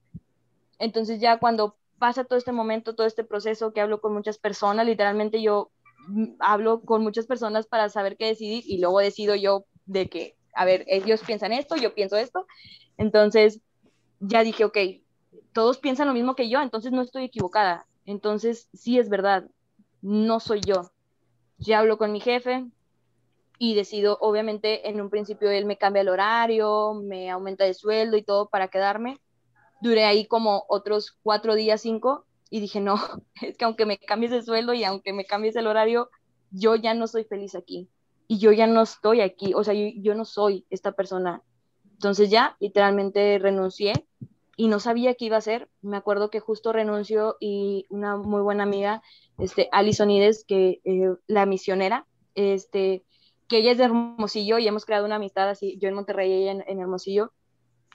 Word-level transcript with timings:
Entonces 0.77 1.19
ya 1.19 1.39
cuando 1.39 1.75
pasa 1.97 2.23
todo 2.23 2.39
este 2.39 2.53
momento, 2.53 2.95
todo 2.95 3.05
este 3.05 3.25
proceso 3.25 3.73
que 3.73 3.81
hablo 3.81 3.99
con 3.99 4.13
muchas 4.13 4.37
personas, 4.37 4.85
literalmente 4.85 5.41
yo 5.41 5.71
mm, 6.07 6.35
hablo 6.39 6.81
con 6.81 7.01
muchas 7.01 7.25
personas 7.25 7.67
para 7.67 7.89
saber 7.89 8.15
qué 8.15 8.27
decidir 8.27 8.63
y 8.65 8.77
luego 8.79 8.99
decido 8.99 9.35
yo 9.35 9.65
de 9.85 10.07
que, 10.07 10.37
a 10.53 10.63
ver, 10.63 10.85
ellos 10.87 11.21
piensan 11.25 11.51
esto, 11.51 11.75
yo 11.75 11.93
pienso 11.93 12.15
esto, 12.15 12.45
entonces, 12.97 13.59
ya 14.19 14.43
dije, 14.43 14.63
ok, 14.65 14.77
todos 15.51 15.79
piensan 15.79 16.07
lo 16.07 16.13
mismo 16.13 16.35
que 16.35 16.49
yo, 16.49 16.61
entonces 16.61 16.91
no 16.91 17.01
estoy 17.01 17.25
equivocada. 17.25 17.85
Entonces, 18.05 18.69
sí 18.73 18.99
es 18.99 19.09
verdad, 19.09 19.45
no 20.01 20.39
soy 20.39 20.61
yo. 20.61 20.91
Ya 21.57 21.79
hablo 21.79 21.97
con 21.97 22.11
mi 22.11 22.19
jefe 22.19 22.65
y 23.59 23.75
decido, 23.75 24.17
obviamente, 24.21 24.89
en 24.89 24.99
un 24.99 25.11
principio 25.11 25.51
él 25.51 25.65
me 25.65 25.77
cambia 25.77 26.01
el 26.01 26.09
horario, 26.09 26.95
me 26.95 27.29
aumenta 27.29 27.67
el 27.67 27.75
sueldo 27.75 28.17
y 28.17 28.23
todo 28.23 28.49
para 28.49 28.69
quedarme. 28.69 29.19
Duré 29.81 30.05
ahí 30.05 30.25
como 30.25 30.65
otros 30.67 31.17
cuatro 31.21 31.53
días, 31.53 31.81
cinco, 31.81 32.25
y 32.49 32.61
dije, 32.61 32.79
no, 32.79 32.95
es 33.41 33.57
que 33.57 33.65
aunque 33.65 33.85
me 33.85 33.99
cambies 33.99 34.31
el 34.31 34.43
sueldo 34.43 34.73
y 34.73 34.83
aunque 34.83 35.13
me 35.13 35.25
cambies 35.25 35.55
el 35.55 35.67
horario, 35.67 36.09
yo 36.49 36.75
ya 36.75 36.95
no 36.95 37.05
soy 37.05 37.25
feliz 37.25 37.53
aquí. 37.53 37.89
Y 38.27 38.39
yo 38.39 38.51
ya 38.51 38.65
no 38.65 38.81
estoy 38.81 39.21
aquí, 39.21 39.53
o 39.53 39.63
sea, 39.63 39.73
yo, 39.73 40.15
no 40.15 40.23
soy 40.23 40.65
esta 40.69 40.91
persona 40.91 41.43
entonces 41.99 42.29
ya 42.29 42.55
literalmente 42.61 43.39
renuncié 43.39 43.91
y 44.55 44.69
no 44.69 44.79
sabía 44.79 45.15
qué 45.15 45.25
iba 45.25 45.35
a 45.35 45.39
hacer. 45.39 45.67
Me 45.81 45.97
acuerdo 45.97 46.29
que 46.29 46.39
justo 46.39 46.71
renunció 46.71 47.35
y 47.41 47.87
una 47.89 48.15
muy 48.15 48.41
buena 48.41 48.63
amiga, 48.63 49.03
este, 49.37 49.67
Alison 49.73 50.09
Ides, 50.09 50.45
que 50.45 50.79
eh, 50.85 51.13
la 51.27 51.45
misionera, 51.45 52.07
este, 52.35 53.03
que 53.49 53.57
ella 53.57 53.71
es 53.71 53.77
de 53.77 53.85
Hermosillo 53.85 54.59
y 54.59 54.67
hemos 54.67 54.85
creado 54.85 55.05
una 55.05 55.15
amistad 55.15 55.49
así, 55.49 55.77
yo 55.81 55.89
en 55.89 55.95
Monterrey 55.95 56.31
y 56.31 56.43
ella 56.43 56.63
en, 56.65 56.79
Hermosillo, 56.79 57.33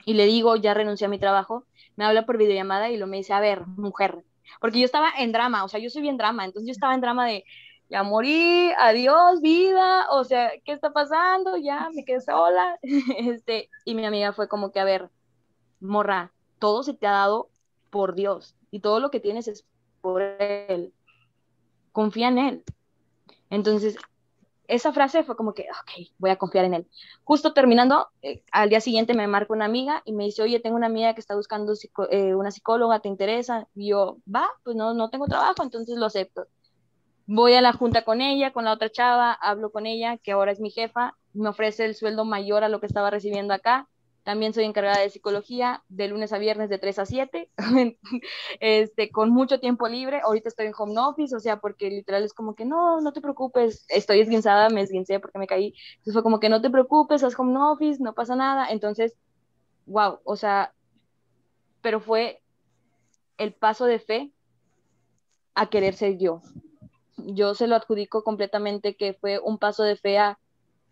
y 0.05 0.13
le 0.13 0.25
digo, 0.25 0.55
ya 0.57 0.73
renuncié 0.73 1.07
a 1.07 1.09
mi 1.09 1.17
trabajo, 1.17 1.65
me 1.95 2.05
habla 2.05 2.25
por 2.25 2.37
videollamada 2.37 2.91
y 2.91 2.97
lo 2.97 3.07
me 3.07 3.17
dice, 3.17 3.33
a 3.33 3.39
ver, 3.39 3.65
mujer, 3.65 4.23
porque 4.59 4.79
yo 4.79 4.85
estaba 4.85 5.09
en 5.17 5.31
drama, 5.31 5.63
o 5.63 5.69
sea, 5.69 5.79
yo 5.79 5.89
soy 5.89 6.01
bien 6.03 6.17
drama, 6.17 6.45
entonces 6.45 6.67
yo 6.67 6.71
estaba 6.73 6.93
en 6.93 7.01
drama 7.01 7.25
de, 7.25 7.45
ya 7.89 8.03
morí, 8.03 8.71
adiós, 8.77 9.41
vida, 9.41 10.07
o 10.11 10.23
sea, 10.23 10.51
¿qué 10.63 10.73
está 10.73 10.91
pasando? 10.91 11.55
Ya 11.57 11.89
me 11.93 12.03
quedé 12.03 12.21
sola. 12.21 12.79
Este, 13.17 13.69
y 13.85 13.95
mi 13.95 14.05
amiga 14.05 14.33
fue 14.33 14.47
como 14.47 14.71
que, 14.71 14.79
a 14.79 14.83
ver, 14.83 15.09
morra, 15.79 16.33
todo 16.59 16.83
se 16.83 16.93
te 16.93 17.07
ha 17.07 17.11
dado 17.11 17.49
por 17.91 18.15
Dios 18.15 18.55
y 18.71 18.79
todo 18.79 18.99
lo 18.99 19.11
que 19.11 19.19
tienes 19.19 19.47
es 19.47 19.65
por 20.01 20.21
Él. 20.21 20.93
Confía 21.91 22.27
en 22.27 22.37
Él. 22.39 22.63
Entonces, 23.49 23.97
esa 24.67 24.93
frase 24.93 25.23
fue 25.23 25.35
como 25.35 25.53
que, 25.53 25.63
ok, 25.63 26.09
voy 26.17 26.29
a 26.29 26.37
confiar 26.37 26.65
en 26.65 26.73
Él. 26.73 26.87
Justo 27.23 27.53
terminando, 27.53 28.09
eh, 28.21 28.43
al 28.51 28.69
día 28.69 28.81
siguiente 28.81 29.13
me 29.13 29.27
marca 29.27 29.53
una 29.53 29.65
amiga 29.65 30.01
y 30.05 30.13
me 30.13 30.25
dice, 30.25 30.43
oye, 30.43 30.59
tengo 30.59 30.75
una 30.75 30.87
amiga 30.87 31.13
que 31.13 31.21
está 31.21 31.35
buscando 31.35 31.73
eh, 32.09 32.35
una 32.35 32.51
psicóloga, 32.51 32.99
¿te 32.99 33.09
interesa? 33.09 33.67
Y 33.75 33.89
yo, 33.89 34.17
va, 34.33 34.47
pues 34.63 34.75
no, 34.75 34.93
no 34.93 35.09
tengo 35.09 35.27
trabajo, 35.27 35.63
entonces 35.63 35.97
lo 35.97 36.05
acepto 36.05 36.47
voy 37.27 37.53
a 37.53 37.61
la 37.61 37.73
junta 37.73 38.03
con 38.03 38.21
ella, 38.21 38.51
con 38.53 38.65
la 38.65 38.73
otra 38.73 38.91
chava, 38.91 39.33
hablo 39.33 39.71
con 39.71 39.85
ella, 39.85 40.17
que 40.17 40.31
ahora 40.31 40.51
es 40.51 40.59
mi 40.59 40.69
jefa, 40.69 41.15
me 41.33 41.49
ofrece 41.49 41.85
el 41.85 41.95
sueldo 41.95 42.25
mayor 42.25 42.63
a 42.63 42.69
lo 42.69 42.79
que 42.79 42.85
estaba 42.85 43.09
recibiendo 43.09 43.53
acá. 43.53 43.87
También 44.25 44.55
soy 44.55 44.63
encargada 44.63 45.01
de 45.01 45.11
psicología 45.11 45.83
de 45.87 46.07
lunes 46.07 46.33
a 46.33 46.39
viernes 46.39 46.67
de 46.67 46.79
3 46.79 46.97
a 46.97 47.05
7, 47.05 47.51
este, 48.59 49.11
con 49.11 49.29
mucho 49.29 49.59
tiempo 49.59 49.87
libre. 49.87 50.19
Ahorita 50.23 50.49
estoy 50.49 50.65
en 50.65 50.73
home 50.75 50.99
office, 50.99 51.35
o 51.35 51.39
sea, 51.39 51.59
porque 51.59 51.91
literal 51.91 52.23
es 52.23 52.33
como 52.33 52.55
que 52.55 52.65
no, 52.65 53.01
no 53.01 53.13
te 53.13 53.21
preocupes, 53.21 53.85
estoy 53.87 54.21
esguinzada, 54.21 54.69
me 54.69 54.81
esguincé 54.81 55.19
porque 55.19 55.37
me 55.37 55.45
caí. 55.45 55.75
Entonces 55.97 56.13
fue 56.13 56.23
como 56.23 56.39
que 56.39 56.49
no 56.49 56.59
te 56.59 56.71
preocupes, 56.71 57.23
haz 57.23 57.37
home 57.37 57.55
office, 57.59 58.01
no 58.01 58.15
pasa 58.15 58.35
nada. 58.35 58.67
Entonces, 58.71 59.15
wow, 59.85 60.19
o 60.23 60.35
sea, 60.35 60.73
pero 61.81 61.99
fue 61.99 62.41
el 63.37 63.53
paso 63.53 63.85
de 63.85 63.99
fe 63.99 64.31
a 65.53 65.69
querer 65.69 65.93
ser 65.93 66.17
yo, 66.17 66.41
yo 67.17 67.53
se 67.53 67.67
lo 67.67 67.75
adjudico 67.75 68.23
completamente 68.23 68.95
que 68.95 69.13
fue 69.13 69.39
un 69.39 69.59
paso 69.59 69.83
de 69.83 69.97
fe 69.97 70.17
a 70.17 70.39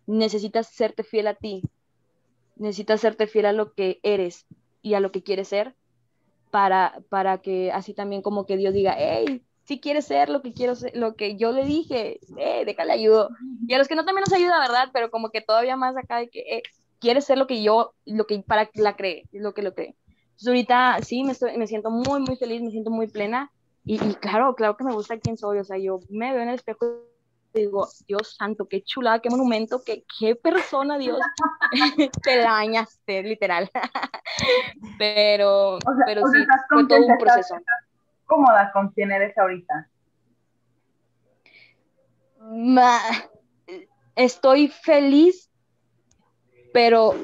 necesitas 0.06 0.68
serte 0.68 1.02
fiel 1.02 1.26
a 1.26 1.34
ti, 1.34 1.62
necesitas 2.56 3.00
serte 3.00 3.26
fiel 3.26 3.46
a 3.46 3.52
lo 3.52 3.72
que 3.72 4.00
eres 4.02 4.46
y 4.82 4.94
a 4.94 5.00
lo 5.00 5.12
que 5.12 5.22
quieres 5.22 5.48
ser 5.48 5.74
para, 6.50 7.00
para 7.08 7.38
que 7.38 7.72
así 7.72 7.94
también 7.94 8.22
como 8.22 8.46
que 8.46 8.56
Dios 8.56 8.72
diga, 8.72 8.94
hey, 8.96 9.42
si 9.64 9.80
quieres 9.80 10.04
ser 10.04 10.28
lo 10.28 10.42
que 10.42 10.52
quiero 10.52 10.74
ser, 10.74 10.94
lo 10.94 11.16
que 11.16 11.36
yo 11.36 11.52
le 11.52 11.64
dije, 11.64 12.20
eh, 12.36 12.64
déjale 12.64 12.92
ayudo. 12.92 13.30
Y 13.66 13.74
a 13.74 13.78
los 13.78 13.88
que 13.88 13.94
no 13.94 14.04
también 14.04 14.24
nos 14.28 14.32
ayuda, 14.32 14.60
¿verdad? 14.60 14.90
Pero 14.92 15.10
como 15.10 15.30
que 15.30 15.40
todavía 15.40 15.76
más 15.76 15.96
acá 15.96 16.18
de 16.18 16.28
que 16.28 16.40
eh, 16.40 16.62
quieres 17.00 17.24
ser 17.24 17.38
lo 17.38 17.46
que 17.46 17.62
yo, 17.62 17.94
lo 18.04 18.26
que 18.26 18.38
para 18.40 18.70
la 18.74 18.94
cree, 18.94 19.24
lo 19.32 19.54
que 19.54 19.62
lo 19.62 19.74
cree. 19.74 19.96
Entonces 20.06 20.48
ahorita 20.48 20.98
sí, 21.02 21.24
me, 21.24 21.32
estoy, 21.32 21.56
me 21.56 21.66
siento 21.66 21.90
muy, 21.90 22.20
muy 22.20 22.36
feliz, 22.36 22.60
me 22.62 22.70
siento 22.70 22.90
muy 22.90 23.06
plena 23.06 23.50
y, 23.84 23.98
claro, 24.14 24.54
claro 24.54 24.76
que 24.76 24.84
me 24.84 24.94
gusta 24.94 25.18
quién 25.18 25.36
soy, 25.36 25.58
o 25.58 25.64
sea, 25.64 25.78
yo 25.78 26.00
me 26.08 26.32
veo 26.32 26.42
en 26.42 26.48
el 26.48 26.54
espejo 26.54 26.86
y 26.86 27.13
digo, 27.60 27.88
Dios 28.06 28.36
santo, 28.36 28.66
qué 28.68 28.82
chulada, 28.82 29.20
qué 29.20 29.30
monumento, 29.30 29.82
qué, 29.84 30.04
qué 30.18 30.34
persona, 30.34 30.98
Dios, 30.98 31.18
te 32.22 32.38
dañaste, 32.38 33.22
literal. 33.22 33.70
pero 34.98 35.78
pero 36.06 36.22
sí, 36.28 36.38
fue 36.68 36.86
todo 36.86 37.06
un 37.06 37.18
proceso. 37.18 37.56
cómoda 38.26 38.70
con 38.72 38.88
quien 38.90 39.12
eres 39.12 39.36
ahorita? 39.38 39.88
estoy 44.16 44.68
feliz, 44.68 45.50
pero 46.74 47.14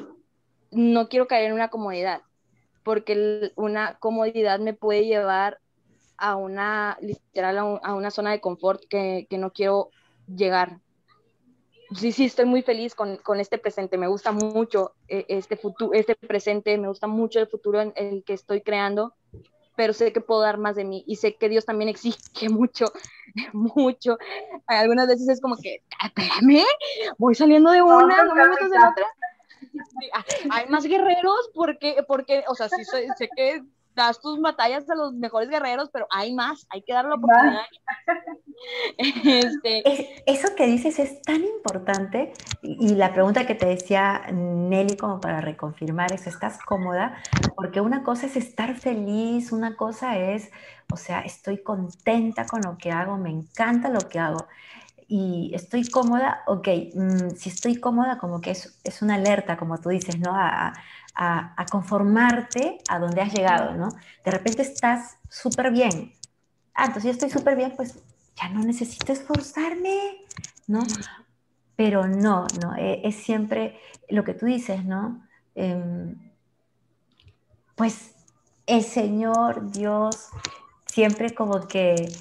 no 0.71 1.09
quiero 1.09 1.27
caer 1.27 1.45
en 1.45 1.53
una 1.53 1.69
comodidad, 1.69 2.21
porque 2.83 3.51
una 3.55 3.99
comodidad 3.99 4.59
me 4.59 4.73
puede 4.73 5.05
llevar 5.05 5.59
a 6.17 6.35
una, 6.35 6.97
literal, 7.01 7.57
a, 7.83 7.93
una 7.95 8.11
zona 8.11 8.31
de 8.31 8.41
confort 8.41 8.83
que, 8.89 9.27
que, 9.29 9.37
no 9.37 9.51
quiero 9.51 9.89
llegar. 10.35 10.79
Sí, 11.95 12.11
sí, 12.13 12.25
estoy 12.25 12.45
muy 12.45 12.61
feliz 12.61 12.95
con, 12.95 13.17
con 13.17 13.39
este 13.39 13.57
presente, 13.57 13.97
me 13.97 14.07
gusta 14.07 14.31
mucho 14.31 14.93
eh, 15.09 15.25
este, 15.27 15.57
futuro, 15.57 15.91
este 15.93 16.15
presente, 16.15 16.77
me 16.77 16.87
gusta 16.87 17.07
mucho 17.07 17.39
el 17.39 17.47
futuro 17.47 17.81
en 17.81 17.91
el 17.97 18.23
que 18.23 18.33
estoy 18.33 18.61
creando, 18.61 19.13
pero 19.75 19.91
sé 19.91 20.13
que 20.13 20.21
puedo 20.21 20.41
dar 20.41 20.57
más 20.57 20.77
de 20.77 20.85
mí 20.85 21.03
y 21.05 21.17
sé 21.17 21.35
que 21.35 21.49
Dios 21.49 21.65
también 21.65 21.89
exige 21.89 22.17
mucho, 22.49 22.85
mucho. 23.51 24.17
Algunas 24.67 25.07
veces 25.07 25.27
es 25.27 25.41
como 25.41 25.57
que, 25.57 25.83
espérame, 26.03 26.63
voy 27.17 27.35
saliendo 27.35 27.71
de 27.71 27.81
una, 27.81 28.23
no 28.23 28.35
me 28.35 28.47
metas 28.47 28.71
en 28.71 28.83
otra. 28.83 29.07
Hay 30.51 30.67
más 30.67 30.85
guerreros 30.85 31.51
porque, 31.53 32.03
porque, 32.07 32.45
o 32.47 32.55
sea, 32.55 32.69
sí 32.69 32.85
sé, 32.85 33.07
sé 33.17 33.29
que 33.35 33.63
das 33.95 34.19
tus 34.19 34.39
batallas 34.41 34.89
a 34.89 34.95
los 34.95 35.13
mejores 35.13 35.49
guerreros, 35.49 35.89
pero 35.91 36.07
hay 36.09 36.33
más, 36.33 36.65
hay 36.69 36.81
que 36.81 36.93
darle 36.93 37.09
la 37.09 37.15
oportunidad. 37.15 37.61
Este... 38.97 40.31
eso 40.31 40.49
que 40.55 40.67
dices 40.67 40.99
es 40.99 41.23
tan 41.23 41.43
importante 41.43 42.31
y 42.61 42.93
la 42.93 43.11
pregunta 43.11 43.47
que 43.47 43.55
te 43.55 43.65
decía 43.65 44.21
Nelly 44.31 44.97
como 44.97 45.19
para 45.19 45.41
reconfirmar 45.41 46.13
es, 46.13 46.27
¿estás 46.27 46.59
cómoda? 46.59 47.17
Porque 47.55 47.81
una 47.81 48.03
cosa 48.03 48.27
es 48.27 48.35
estar 48.35 48.75
feliz, 48.75 49.51
una 49.51 49.75
cosa 49.75 50.15
es, 50.19 50.51
o 50.93 50.97
sea, 50.97 51.21
estoy 51.21 51.63
contenta 51.63 52.45
con 52.45 52.61
lo 52.61 52.77
que 52.77 52.91
hago, 52.91 53.17
me 53.17 53.31
encanta 53.31 53.89
lo 53.89 54.07
que 54.07 54.19
hago 54.19 54.45
y 55.13 55.51
estoy 55.53 55.89
cómoda, 55.89 56.41
ok, 56.47 56.67
mm, 56.95 57.31
si 57.35 57.49
estoy 57.49 57.75
cómoda 57.75 58.17
como 58.17 58.39
que 58.39 58.51
es, 58.51 58.79
es, 58.85 59.01
una 59.01 59.15
alerta, 59.15 59.57
como 59.57 59.77
tú 59.77 59.89
dices, 59.89 60.17
¿no? 60.17 60.33
A, 60.33 60.67
a, 60.67 60.73
conformarte 61.69 62.79
a 62.89 62.99
donde 62.99 63.21
has 63.21 63.33
llegado, 63.33 63.75
¿no? 63.75 63.89
De 64.23 64.31
repente 64.31 64.61
estás 64.61 65.17
súper 65.29 65.71
bien. 65.71 66.13
Ah, 66.73 66.85
entonces 66.85 67.03
yo 67.03 67.11
estoy 67.11 67.29
súper 67.29 67.55
bien, 67.55 67.73
pues 67.75 67.99
ya 68.35 68.49
no 68.49 68.63
necesito 68.63 69.13
esforzarme, 69.13 70.25
¿no? 70.67 70.81
Pero 71.75 72.07
no, 72.07 72.47
no, 72.61 72.75
e, 72.75 73.01
es, 73.03 73.15
siempre 73.15 73.79
lo 74.09 74.23
que 74.23 74.33
tú 74.33 74.45
dices, 74.45 74.85
¿no? 74.85 75.27
Em, 75.55 76.31
pues 77.75 78.15
el 78.67 78.83
Señor, 78.83 79.71
Dios, 79.71 80.29
siempre 80.85 81.33
como 81.33 81.67
que 81.67 82.11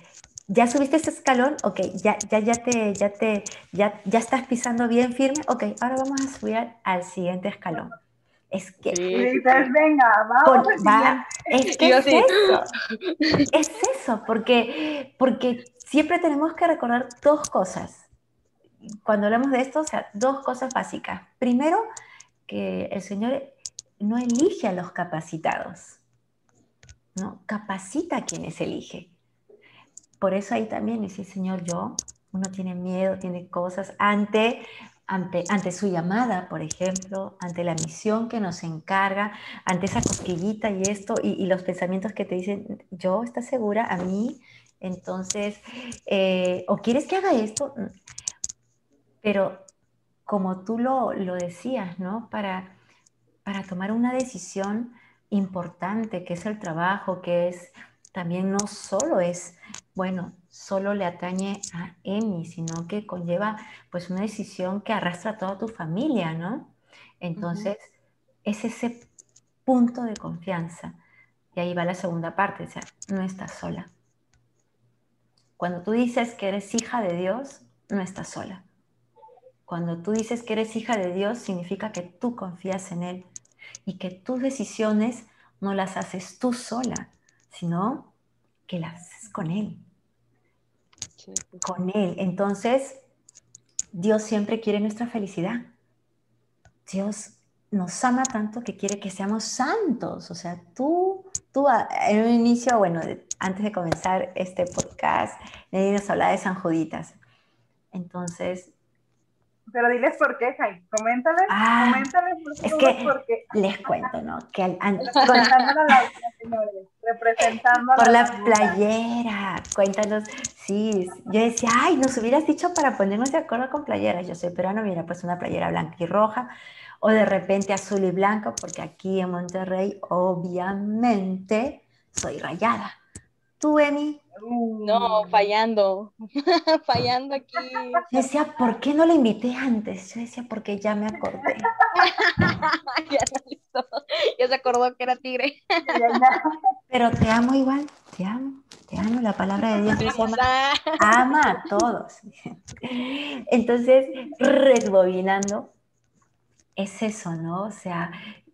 ya 0.49 0.67
subiste 0.67 0.97
ese 0.97 1.11
escalón, 1.11 1.57
ok, 1.63 1.81
ya, 2.03 2.19
ya, 2.19 2.41
ya 2.41 2.55
te, 2.55 2.95
ya 2.95 3.13
te, 3.13 3.45
ya, 3.73 4.01
ya 4.05 4.19
estás 4.19 4.47
pisando 4.47 4.89
bien 4.89 5.13
firme, 5.13 5.43
ok, 5.47 5.65
ahora 5.81 5.97
vamos 5.97 6.21
a 6.23 6.39
subir 6.39 6.57
al 6.83 7.05
siguiente 7.05 7.49
escalón. 7.49 7.91
Es 8.51 8.73
que. 8.73 8.93
venga, 8.93 10.29
vamos. 10.29 10.67
es 11.47 11.77
que 11.79 11.97
es 11.97 12.07
eso. 12.07 12.63
Es 13.53 13.71
eso, 13.95 14.23
porque, 14.27 15.15
porque 15.19 15.65
siempre 15.79 16.19
tenemos 16.19 16.55
que 16.55 16.67
recordar 16.67 17.09
dos 17.23 17.49
cosas. 17.49 18.09
Cuando 19.05 19.27
hablamos 19.27 19.51
de 19.51 19.61
esto, 19.61 19.81
o 19.81 19.85
sea, 19.85 20.09
dos 20.15 20.41
cosas 20.41 20.73
básicas. 20.75 21.23
Primero, 21.39 21.79
que 22.47 22.87
el 22.87 23.03
Señor 23.03 23.43
no 24.01 24.19
elige 24.19 24.67
a 24.67 24.73
los 24.73 24.91
capacitados, 24.93 26.01
¿no? 27.15 27.43
Capacita 27.47 28.17
a 28.17 28.25
quienes 28.25 28.61
elige. 28.61 29.11
Por 30.19 30.35
eso 30.35 30.55
ahí 30.55 30.67
también 30.67 31.03
dice, 31.03 31.25
Señor, 31.25 31.63
yo, 31.63 31.95
uno 32.33 32.51
tiene 32.51 32.75
miedo, 32.75 33.19
tiene 33.19 33.49
cosas 33.49 33.95
ante 33.99 34.67
ante, 35.11 35.73
su 35.73 35.89
llamada, 35.89 36.49
por 36.49 36.63
ejemplo, 36.63 37.37
ante 37.41 37.65
la 37.65 37.75
misión 37.75 38.29
que 38.29 38.39
nos 38.39 38.63
encarga, 38.63 39.33
ante 39.65 39.87
esa 39.87 40.01
cosquillita 40.01 40.71
y 40.71 40.83
esto, 40.83 41.15
y, 41.21 41.47
los 41.47 41.65
pensamientos 41.65 42.13
que 42.13 42.25
te 42.25 42.37
dicen, 42.37 42.85
yo, 42.93 43.25
¿estás 43.25 43.47
segura? 43.47 43.87
A 43.87 43.97
mí, 43.97 44.41
entonces, 44.79 45.61
eh, 46.07 46.65
¿o 46.69 46.77
quieres 46.77 47.07
que 47.07 47.17
haga 47.17 47.33
esto? 47.33 47.75
Pero 49.21 49.59
como 50.25 50.65
tú 50.65 50.79
lo, 50.79 51.13
lo 51.13 51.35
decías, 51.35 51.99
¿no? 51.99 52.29
Para, 52.31 52.77
para 53.43 53.65
tomar 53.65 53.91
una 53.91 54.13
decisión 54.13 54.95
importante, 55.29 56.23
que 56.23 56.35
es 56.35 56.47
el 56.47 56.61
trabajo, 56.61 57.21
que 57.21 57.49
es 57.49 57.73
también 58.13 58.51
no 58.51 58.67
solo 58.67 59.21
es, 59.21 59.57
bueno, 59.95 60.33
solo 60.49 60.95
le 60.95 61.05
atañe 61.05 61.61
a 61.73 61.97
Emi, 62.03 62.45
sino 62.45 62.87
que 62.89 63.07
conlleva 63.07 63.57
pues 63.91 64.11
una 64.11 64.23
decisión 64.23 64.81
que 64.81 64.93
arrastra 64.93 65.33
a 65.33 65.39
toda 65.39 65.59
tu 65.59 65.69
familia, 65.69 66.35
¿no? 66.35 66.69
Entonces, 67.21 67.79
es 68.45 68.65
ese 68.65 69.09
punto 69.65 70.03
de 70.03 70.15
confianza. 70.15 70.95
Y 71.55 71.61
ahí 71.61 71.75
va 71.75 71.85
la 71.85 71.95
segunda 71.95 72.35
parte, 72.35 72.65
o 72.65 72.71
sea, 72.71 72.83
no 73.09 73.23
estás 73.23 73.53
sola. 73.53 73.91
Cuando 75.57 75.83
tú 75.83 75.93
dices 75.93 76.35
que 76.35 76.49
eres 76.49 76.75
hija 76.75 77.03
de 77.03 77.17
Dios, 77.17 77.61
no 77.89 78.01
estás 78.01 78.29
sola. 78.29 78.65
Cuando 79.65 79.99
tú 79.99 80.13
dices 80.13 80.43
que 80.43 80.55
eres 80.55 80.75
hija 80.75 80.97
de 80.97 81.13
Dios, 81.13 81.39
significa 81.39 81.93
que 81.93 82.03
tú 82.03 82.35
confías 82.35 82.91
en 82.91 83.03
Él 83.03 83.27
y 83.85 83.99
que 83.99 84.11
tus 84.11 84.41
decisiones 84.41 85.27
no 85.61 85.75
las 85.75 85.97
haces 85.97 86.39
tú 86.39 86.53
sola, 86.53 87.11
sino 87.51 88.13
que 88.67 88.79
las 88.79 88.95
haces 88.95 89.29
con 89.31 89.51
Él 89.51 89.79
con 91.63 91.91
Él. 91.91 92.15
Entonces, 92.19 92.97
Dios 93.93 94.23
siempre 94.23 94.61
quiere 94.61 94.81
nuestra 94.81 95.07
felicidad. 95.07 95.63
Dios 96.91 97.35
nos 97.71 98.03
ama 98.05 98.25
tanto 98.25 98.63
que 98.63 98.77
quiere 98.77 98.99
que 98.99 99.11
seamos 99.11 99.45
santos. 99.45 100.31
O 100.31 100.35
sea, 100.35 100.61
tú, 100.75 101.25
tú 101.53 101.67
en 102.07 102.25
un 102.25 102.31
inicio, 102.31 102.79
bueno, 102.79 103.01
antes 103.39 103.63
de 103.63 103.73
comenzar 103.73 104.33
este 104.35 104.65
podcast, 104.67 105.41
nos 105.71 106.11
hablaba 106.11 106.33
de 106.33 106.39
San 106.39 106.55
Juditas. 106.57 107.15
Entonces, 107.93 108.71
pero 109.73 109.89
diles 109.89 110.17
por 110.19 110.39
qué, 110.39 110.55
Jai. 110.55 110.83
Coméntales, 110.91 111.47
ah, 111.49 111.91
coméntales 111.91 112.39
es 112.63 112.75
que 112.75 113.05
por 113.05 113.25
qué. 113.27 113.45
Les 113.55 113.79
cuento, 113.79 114.23
¿no? 114.23 114.39
Que 114.53 114.63
al, 114.63 114.99
representando 114.99 115.81
a 115.81 115.85
la 115.85 116.03
señores, 116.39 116.89
representando 117.03 117.93
a 117.93 117.97
Por 117.97 118.11
la, 118.11 118.25
playera. 118.45 119.63
Cuéntanos. 119.75 120.25
Sí, 120.57 121.09
yo 121.27 121.41
decía, 121.41 121.71
ay, 121.81 121.97
nos 121.97 122.17
hubieras 122.19 122.47
dicho 122.47 122.73
para 122.75 122.97
ponernos 122.97 123.33
de 123.33 123.39
acuerdo 123.39 123.71
con 123.71 123.85
playeras. 123.85 124.27
Yo 124.27 124.35
soy 124.35 124.51
peruano, 124.51 124.83
mira, 124.83 125.05
pues 125.07 125.25
una 125.25 125.39
playera 125.39 125.71
blanca 125.71 125.97
y 125.99 126.07
roja. 126.07 126.49
O 127.01 127.09
de 127.09 127.25
repente 127.25 127.73
azul 127.73 128.05
y 128.05 128.11
blanca, 128.11 128.55
porque 128.55 128.83
aquí 128.83 129.21
en 129.21 129.31
Monterrey, 129.31 129.99
obviamente, 130.03 131.83
soy 132.11 132.39
rayada. 132.39 133.00
¿Tú, 133.61 133.79
Emi? 133.79 134.19
No, 134.43 135.25
fallando, 135.29 136.15
fallando 136.87 137.35
aquí. 137.35 137.59
Yo 138.11 138.23
decía, 138.23 138.55
¿por 138.57 138.81
qué 138.81 138.95
no 138.95 139.05
la 139.05 139.13
invité 139.13 139.55
antes? 139.55 140.15
Yo 140.15 140.23
decía, 140.23 140.47
porque 140.49 140.79
ya 140.79 140.95
me 140.95 141.07
acordé. 141.07 141.41
ya, 144.39 144.49
se 144.49 144.55
acordó 144.55 144.97
que 144.97 145.03
era 145.05 145.17
tigre. 145.17 145.63
Pero 146.89 147.11
te 147.11 147.29
amo 147.29 147.55
igual, 147.55 147.87
te 148.17 148.25
amo, 148.25 148.63
te 148.89 148.99
amo. 148.99 149.21
La 149.21 149.35
palabra 149.35 149.77
de 149.77 149.95
Dios 149.95 150.19
ama, 150.19 150.37
ama 151.01 151.51
a 151.51 151.65
todos. 151.69 152.15
Entonces, 152.81 154.07
rebobinando, 154.39 155.75
es 156.77 157.03
eso, 157.03 157.35
¿no? 157.35 157.65
O 157.65 157.73
sea, 157.73 158.11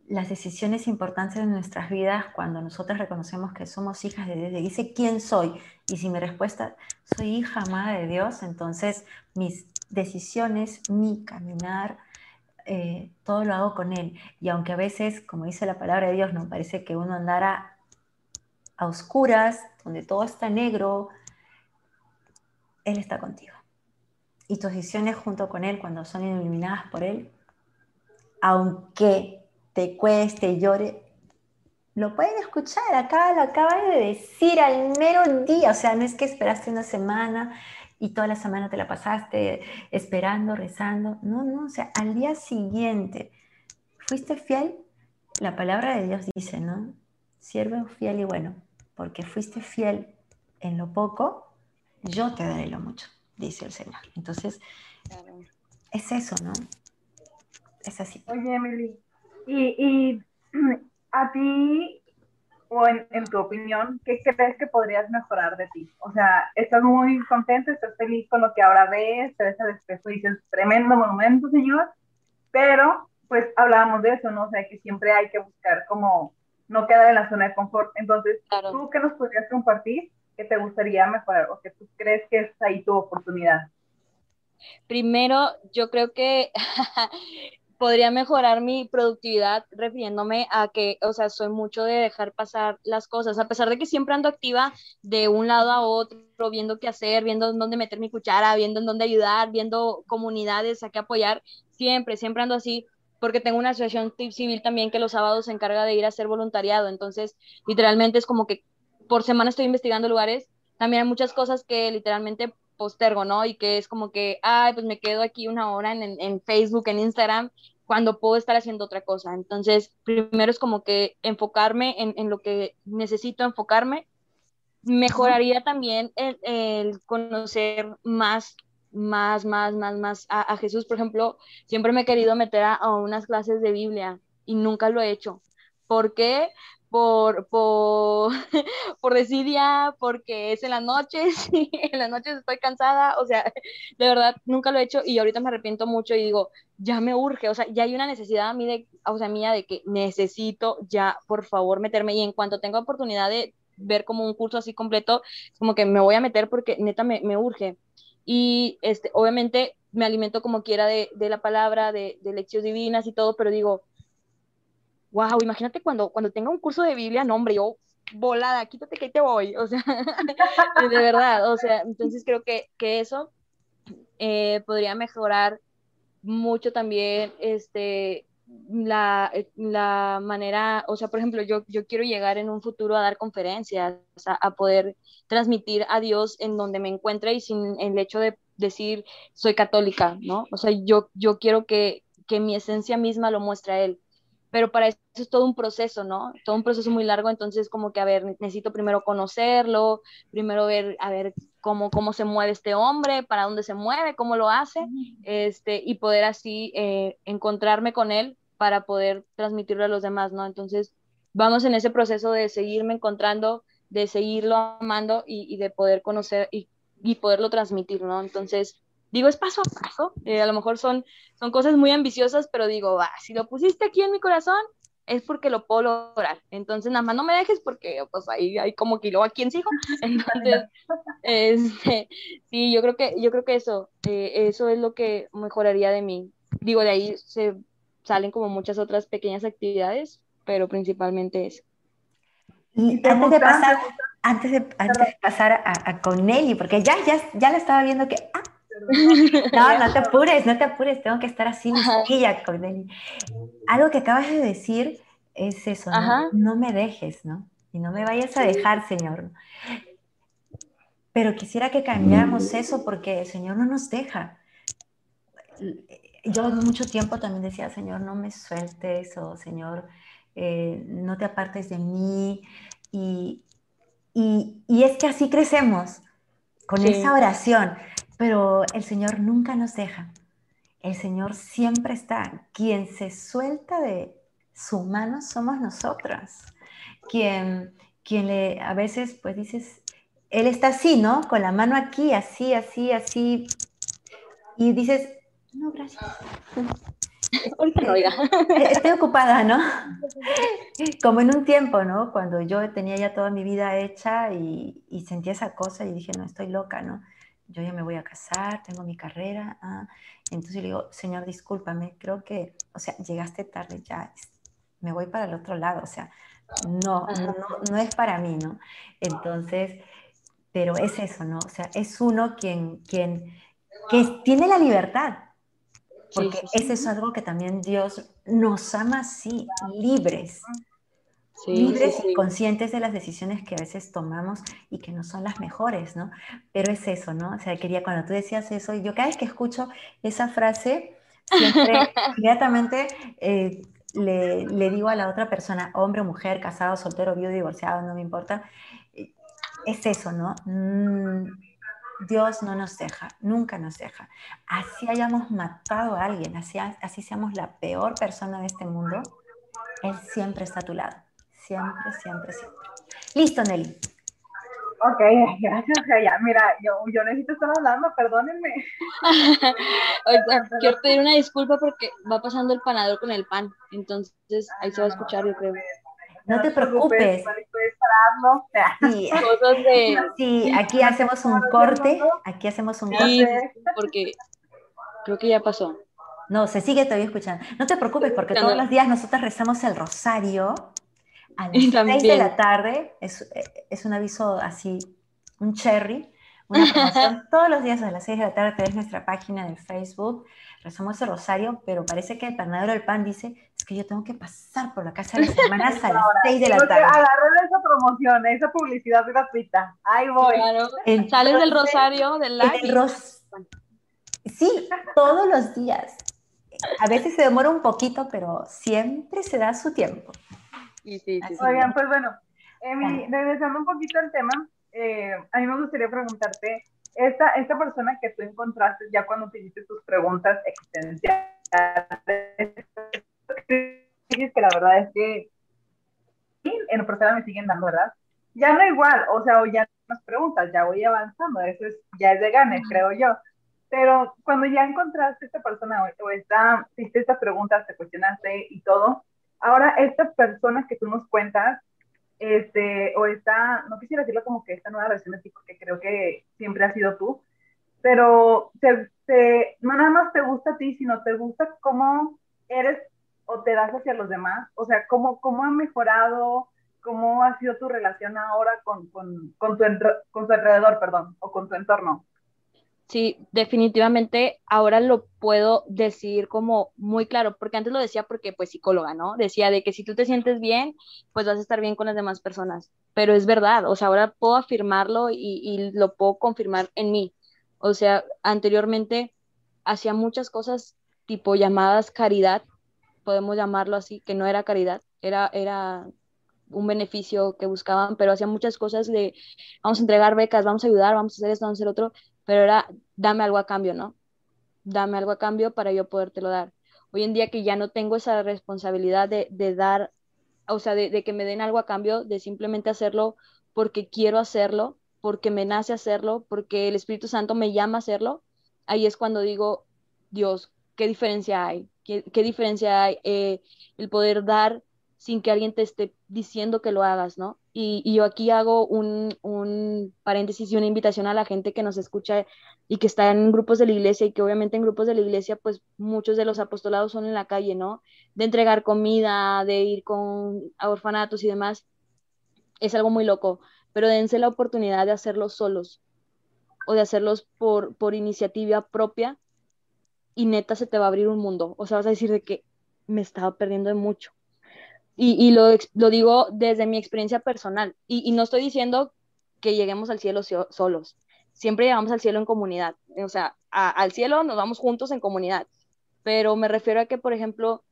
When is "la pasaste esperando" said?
38.78-40.56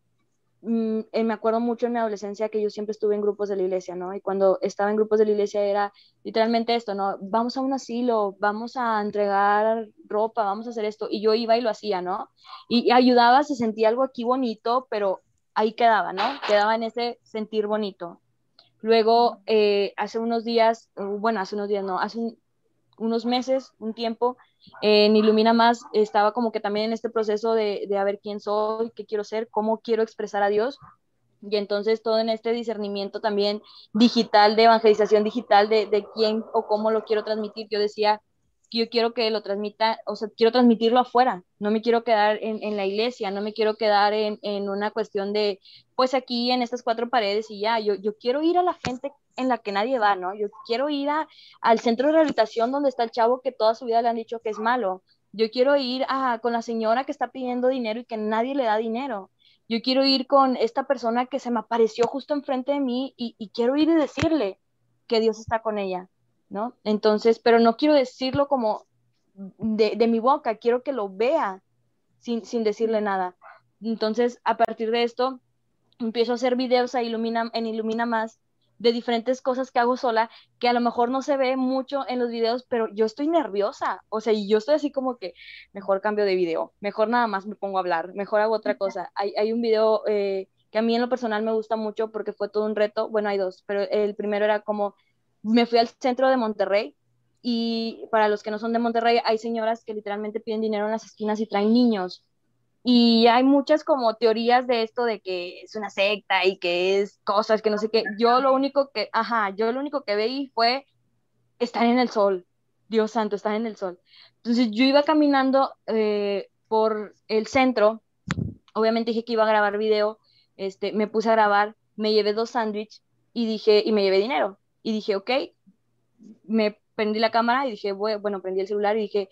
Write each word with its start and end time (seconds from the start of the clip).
mm, 0.61 1.01
eh, 1.13 1.25
me 1.25 1.33
acuerdo 1.33 1.61
mucho 1.61 1.87
en 1.87 1.93
mi 1.93 1.99
adolescencia 1.99 2.51
que 2.51 2.61
yo 2.61 2.69
siempre 2.69 2.91
estuve 2.93 3.15
en 3.15 3.23
grupos 3.23 3.49
de 3.49 3.57
la 3.57 3.63
iglesia, 3.63 3.95
¿no? 3.95 4.13
Y 4.15 4.21
cuando 4.21 4.59
estaba 4.61 4.91
en 4.91 4.97
grupos 4.97 5.19
de 5.19 5.25
la 5.27 5.31
iglesia 5.31 5.63
era 5.65 5.93
literalmente 6.25 6.75
esto, 6.75 6.95
¿no? 6.95 7.17
Vamos 7.21 7.57
a 7.57 7.61
un 7.63 7.73
asilo, 7.73 8.37
vamos 8.39 8.77
a 8.77 9.01
entregar 9.01 9.89
ropa, 10.07 10.45
vamos 10.45 10.67
a 10.67 10.71
hacer 10.71 10.85
esto. 10.85 11.07
Y 11.11 11.23
yo 11.23 11.33
iba 11.35 11.57
y 11.57 11.63
lo 11.63 11.71
hacía, 11.71 12.03
¿no? 12.03 12.29
Y 12.69 12.91
ayudaba, 12.91 13.45
se 13.45 13.55
sentía 13.55 13.89
algo 13.89 14.03
aquí 14.03 14.25
bonito, 14.25 14.87
pero 14.91 15.23
ahí 15.55 15.73
quedaba, 15.73 16.13
¿no? 16.13 16.23
Quedaba 16.47 16.75
en 16.75 16.83
ese 16.83 17.19
sentir 17.23 17.67
bonito. 17.67 18.21
Luego, 18.81 19.39
eh, 19.47 19.95
hace 19.97 20.19
unos 20.19 20.45
días, 20.45 20.91
bueno, 20.97 21.41
hace 21.41 21.55
unos 21.55 21.69
días 21.69 21.85
no, 21.85 21.99
hace 21.99 22.37
unos 22.99 23.25
meses, 23.25 23.73
un 23.79 23.95
tiempo, 23.95 24.37
en 24.83 25.17
Ilumina 25.17 25.53
Más 25.53 25.83
estaba 25.93 26.33
como 26.33 26.53
que 26.53 26.61
también 26.61 26.87
en 26.87 26.93
este 26.93 27.11
proceso 27.11 27.55
de, 27.55 27.87
de 27.89 27.99
a 27.99 28.05
ver 28.05 28.21
quién 28.23 28.41
soy, 28.41 28.91
qué 28.95 29.07
quiero 29.07 29.25
ser, 29.25 29.49
cómo 29.49 29.79
quiero 29.79 30.03
expresar 30.03 30.43
a 30.43 30.49
Dios. 30.49 30.79
Y 31.43 31.57
entonces 31.57 32.03
todo 32.03 32.19
en 32.19 32.31
este 32.31 32.53
discernimiento 32.53 33.21
también 33.21 33.63
digital, 33.93 34.57
de 34.57 34.65
evangelización 34.65 35.25
digital, 35.25 35.69
de, 35.69 35.87
de 35.87 36.07
quién 36.15 36.43
o 36.55 36.67
cómo 36.67 36.91
lo 36.91 37.05
quiero 37.05 37.25
transmitir. 37.25 37.69
Yo 37.71 37.79
decía, 37.79 38.23
yo 38.79 38.89
quiero 38.89 39.15
que 39.15 39.31
lo 39.31 39.43
transmita, 39.43 40.01
o 40.07 40.17
sea, 40.17 40.29
quiero 40.37 40.51
transmitirlo 40.51 40.99
afuera, 40.99 41.45
no 41.61 41.71
me 41.71 41.81
quiero 41.81 42.03
quedar 42.03 42.39
en, 42.43 42.63
en 42.63 42.77
la 42.77 42.85
iglesia, 42.85 43.31
no 43.31 43.41
me 43.41 43.53
quiero 43.53 43.77
quedar 43.77 44.13
en, 44.13 44.39
en, 44.43 44.69
una 44.69 44.91
cuestión 44.91 45.33
de, 45.33 45.61
pues 45.95 46.13
aquí 46.15 46.51
en 46.51 46.61
estas 46.61 46.83
cuatro 46.83 47.09
paredes 47.09 47.51
y 47.51 47.61
ya, 47.61 47.79
yo, 47.79 47.95
yo 47.95 48.17
quiero 48.19 48.43
ir 48.43 48.59
a 48.59 48.65
la 48.65 48.75
gente 48.75 49.13
en 49.37 49.49
la 49.49 49.59
que 49.59 49.71
nadie 49.71 49.99
va, 49.99 50.17
¿no? 50.17 50.35
Yo 50.35 50.49
quiero 50.67 50.89
ir 50.89 51.09
a, 51.09 51.29
al 51.61 51.79
centro 51.79 52.09
de 52.09 52.15
rehabilitación 52.15 52.73
donde 52.73 52.89
está 52.89 53.05
el 53.05 53.13
chavo 53.13 53.41
que 53.43 53.53
toda 53.53 53.75
su 53.77 53.85
vida 53.87 54.03
le 54.03 54.09
han 54.09 54.17
dicho 54.17 54.41
que 54.41 54.51
es 54.51 54.59
malo. 54.59 55.05
Yo 55.33 55.51
quiero 55.51 55.77
ir 55.77 56.05
a, 56.09 56.41
con 56.41 56.53
la 56.53 56.63
señora 56.63 57.05
que 57.05 57.13
está 57.13 57.29
pidiendo 57.31 57.69
dinero 57.69 58.01
y 58.01 58.05
que 58.05 58.17
nadie 58.17 58.55
le 58.55 58.65
da 58.65 58.77
dinero. 58.77 59.31
Yo 59.69 59.83
quiero 59.83 60.05
ir 60.05 60.27
con 60.27 60.57
esta 60.57 60.85
persona 60.85 61.27
que 61.27 61.39
se 61.39 61.51
me 61.51 61.61
apareció 61.61 62.07
justo 62.07 62.35
enfrente 62.35 62.73
de 62.73 62.81
mí 62.81 63.15
y, 63.17 63.35
y 63.39 63.51
quiero 63.51 63.77
ir 63.77 63.89
y 63.89 63.95
decirle 63.95 64.59
que 65.07 65.21
Dios 65.21 65.39
está 65.39 65.63
con 65.63 65.79
ella 65.79 66.09
¿no? 66.49 66.77
Entonces, 66.85 67.39
pero 67.39 67.59
no 67.59 67.77
quiero 67.77 67.95
decirlo 67.95 68.49
como 68.49 68.87
de, 69.35 70.07
mi 70.09 70.21
boca, 70.21 70.57
quiero 70.57 70.83
que 70.83 70.93
lo 70.93 71.09
vea 71.09 71.63
sin, 72.19 72.43
decirle 72.65 73.01
nada. 73.01 73.37
Entonces, 73.83 74.41
a 74.45 74.57
partir 74.57 74.91
de 74.91 75.03
esto, 75.03 75.41
empiezo 75.99 76.33
a 76.33 76.35
hacer 76.37 76.57
videos 76.57 76.95
a 76.95 77.03
Ilumina, 77.03 77.51
en 77.53 77.67
Ilumina 77.67 78.07
Más 78.07 78.41
de 78.79 78.93
diferentes 78.93 79.41
cosas 79.41 79.71
que 79.71 79.79
hago 79.79 79.97
sola, 79.97 80.31
que 80.59 80.69
a 80.69 80.73
lo 80.73 80.81
mejor 80.81 81.09
no 81.09 81.23
se 81.23 81.37
ve 81.37 81.57
mucho 81.57 82.05
en 82.09 82.19
los 82.19 82.31
videos, 82.31 82.65
pero 82.69 82.89
yo 82.93 83.07
estoy 83.07 83.29
nerviosa, 83.29 84.03
o 84.09 84.21
sea, 84.21 84.33
y 84.33 84.49
yo 84.49 84.59
estoy 84.59 84.75
así 84.75 84.91
como 84.91 85.17
que 85.17 85.35
mejor 85.73 86.01
cambio 86.01 86.25
de 86.25 86.35
video, 86.35 86.73
mejor 86.81 87.09
nada 87.09 87.27
más 87.27 87.47
me 87.47 87.55
pongo 87.55 87.79
a 87.79 87.81
hablar, 87.81 88.13
mejor 88.15 88.41
hago 88.41 88.55
otra 88.55 88.77
cosa. 88.77 89.13
Hay, 89.15 89.33
hay 89.39 89.53
un 89.53 89.63
video 89.63 90.03
eh, 90.07 90.49
que 90.71 90.79
a 90.79 90.83
mí 90.83 90.95
en 90.95 91.03
lo 91.03 91.09
personal 91.09 91.43
me 91.45 91.53
gusta 91.53 91.77
mucho 91.77 92.11
porque 92.11 92.33
fue 92.33 92.49
todo 92.49 92.67
un 92.67 92.75
reto, 92.75 93.09
bueno, 93.09 93.29
hay 93.29 93.39
dos, 93.39 93.63
pero 93.67 93.83
el 93.83 94.17
primero 94.17 94.45
era 94.45 94.61
como, 94.61 94.97
me 95.45 95.67
fui 95.67 95.79
al 95.79 95.89
centro 95.89 96.29
de 96.29 96.37
Monterrey 96.37 96.97
y 97.43 98.07
para 98.11 98.29
los 98.29 98.43
que 98.43 98.51
no 98.51 98.59
son 98.59 98.73
de 98.73 98.81
Monterrey, 98.81 99.21
hay 99.25 99.39
señoras 99.39 99.85
que 99.85 99.95
literalmente 99.95 100.41
piden 100.41 100.61
dinero 100.61 100.87
en 100.87 100.93
las 100.93 101.05
esquinas 101.05 101.39
y 101.39 101.47
traen 101.47 101.73
niños 101.73 102.25
y 102.87 103.27
hay 103.29 103.45
muchas 103.45 103.83
como 103.83 104.15
teorías 104.17 104.67
de 104.67 104.83
esto 104.83 105.05
de 105.07 105.21
que 105.21 105.63
es 105.63 105.75
una 105.75 105.89
secta 105.89 106.45
y 106.45 106.59
que 106.59 107.01
es 107.01 107.19
cosas 107.25 107.63
que 107.63 107.71
no 107.71 107.79
sé 107.79 107.89
qué. 107.91 108.05
Yo 108.19 108.43
lo 108.43 108.53
único 108.53 108.91
que, 108.93 109.09
ajá, 109.11 109.49
yo 109.57 109.73
lo 109.73 109.81
único 109.81 110.03
que 110.03 110.15
veí 110.15 110.53
fue 110.55 110.87
estar 111.59 111.87
en 111.87 111.99
el 111.99 112.11
sol. 112.11 112.47
Dios 112.89 113.13
santo, 113.13 113.37
estar 113.37 113.55
en 113.55 113.67
el 113.67 113.77
sol. 113.77 113.99
Entonces 114.37 114.71
yo 114.71 114.85
iba 114.85 115.03
caminando 115.03 115.73
eh, 115.87 116.51
por 116.69 117.15
el 117.27 117.47
centro. 117.47 118.03
Obviamente 118.75 119.13
dije 119.13 119.25
que 119.25 119.33
iba 119.33 119.45
a 119.45 119.49
grabar 119.49 119.79
video. 119.79 120.19
Este, 120.59 120.93
me 120.93 121.09
puse 121.09 121.31
a 121.31 121.33
grabar, 121.33 121.77
me 121.97 122.13
llevé 122.13 122.35
dos 122.35 122.51
sándwiches 122.51 123.03
y 123.33 123.47
dije, 123.47 123.83
y 123.85 123.93
me 123.93 124.03
llevé 124.03 124.19
dinero. 124.19 124.59
Y 124.85 124.93
dije, 124.93 125.17
ok, 125.17 125.31
me 126.45 126.79
prendí 126.95 127.19
la 127.19 127.33
cámara 127.33 127.67
y 127.67 127.73
dije, 127.73 127.91
bueno, 127.91 128.41
prendí 128.41 128.61
el 128.61 128.69
celular 128.69 128.97
y 128.97 129.01
dije, 129.01 129.29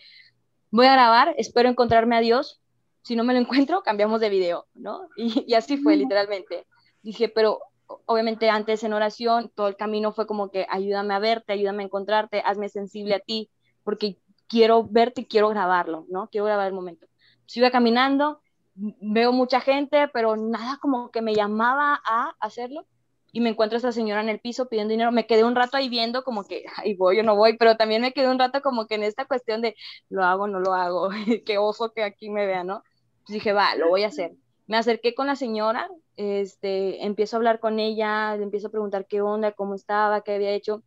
voy 0.73 0.87
a 0.87 0.95
grabar, 0.95 1.35
espero 1.39 1.69
encontrarme 1.69 2.17
a 2.17 2.21
Dios 2.21 2.63
si 3.03 3.17
no 3.17 3.25
me 3.25 3.35
lo 3.35 3.41
encuentro, 3.41 3.83
cambiamos 3.85 4.21
de 4.21 4.31
video, 4.31 4.67
¿no? 4.75 5.09
Y, 5.17 5.55
así 5.55 5.77
fue, 5.77 5.97
literalmente. 5.97 6.67
Dije, 7.03 7.29
pero 7.29 7.61
obviamente 8.07 8.49
antes 8.49 8.83
en 8.85 8.93
oración, 8.93 9.51
todo 9.55 9.69
el 9.69 9.77
camino 9.77 10.13
fue 10.13 10.27
como 10.27 10.51
que 10.51 10.67
ayúdame 10.71 11.15
a 11.15 11.19
verte, 11.19 11.53
ayúdame 11.53 11.83
a 11.83 11.87
encontrarte, 11.87 12.43
hazme 12.45 12.69
sensible 12.69 13.15
a 13.15 13.21
ti, 13.21 13.51
porque 13.85 14.19
quiero 14.49 14.85
verte 14.85 15.23
y 15.23 15.27
quiero 15.27 15.49
grabarlo, 15.49 16.07
¿no? 16.09 16.29
Quiero 16.31 16.47
grabar 16.47 16.69
el 16.69 16.73
momento. 16.73 17.07
Sigo 17.47 17.71
caminando, 17.71 18.41
veo 18.75 19.33
mucha 19.33 19.61
gente, 19.61 20.09
pero 20.09 20.37
nada 20.37 20.79
como 20.81 21.11
que 21.11 21.21
me 21.21 21.35
llamaba 21.35 22.01
a 22.07 22.35
hacerlo. 22.41 22.87
Y 23.33 23.41
me 23.41 23.51
encuentro 23.51 23.77
a 23.77 23.79
esta 23.79 23.93
señora 23.93 24.21
en 24.21 24.29
el 24.29 24.41
piso 24.41 24.69
pidiendo 24.69 24.93
dinero. 24.93 25.11
Me 25.11 25.27
quedé 25.27 25.43
un 25.43 25.55
rato 25.55 25.77
ahí 25.77 25.89
viendo 25.89 26.23
como 26.23 26.45
que, 26.45 26.65
ahí 26.77 26.95
voy 26.95 27.19
o 27.19 27.23
no 27.23 27.35
voy, 27.35 27.57
pero 27.57 27.77
también 27.77 28.03
me 28.03 28.13
quedé 28.13 28.29
un 28.29 28.39
rato 28.39 28.61
como 28.63 28.87
que 28.87 28.95
en 28.95 29.03
esta 29.03 29.25
cuestión 29.25 29.63
de, 29.63 29.75
lo 30.09 30.25
hago 30.25 30.47
no 30.47 30.61
lo 30.61 30.75
hago, 30.75 31.09
qué 31.47 31.59
oso 31.59 31.93
que 31.93 32.03
aquí 32.03 32.31
me 32.31 32.47
vea, 32.47 32.65
¿no? 32.65 32.83
dije, 33.29 33.53
va, 33.53 33.75
lo 33.77 33.89
voy 33.89 34.05
a 34.05 34.09
hacer. 34.09 34.33
Me 34.67 34.77
acerqué 34.77 35.15
con 35.15 35.27
la 35.27 35.37
señora, 35.37 35.89
este, 36.17 37.05
empiezo 37.05 37.37
a 37.37 37.39
hablar 37.39 37.61
con 37.61 37.79
ella, 37.79 38.37
le 38.37 38.43
empiezo 38.43 38.69
a 38.69 38.71
preguntar 38.71 39.07
qué 39.07 39.21
onda, 39.21 39.53
cómo 39.53 39.75
estaba, 39.75 40.23
qué 40.23 40.35
había 40.35 40.51
hecho. 40.51 40.83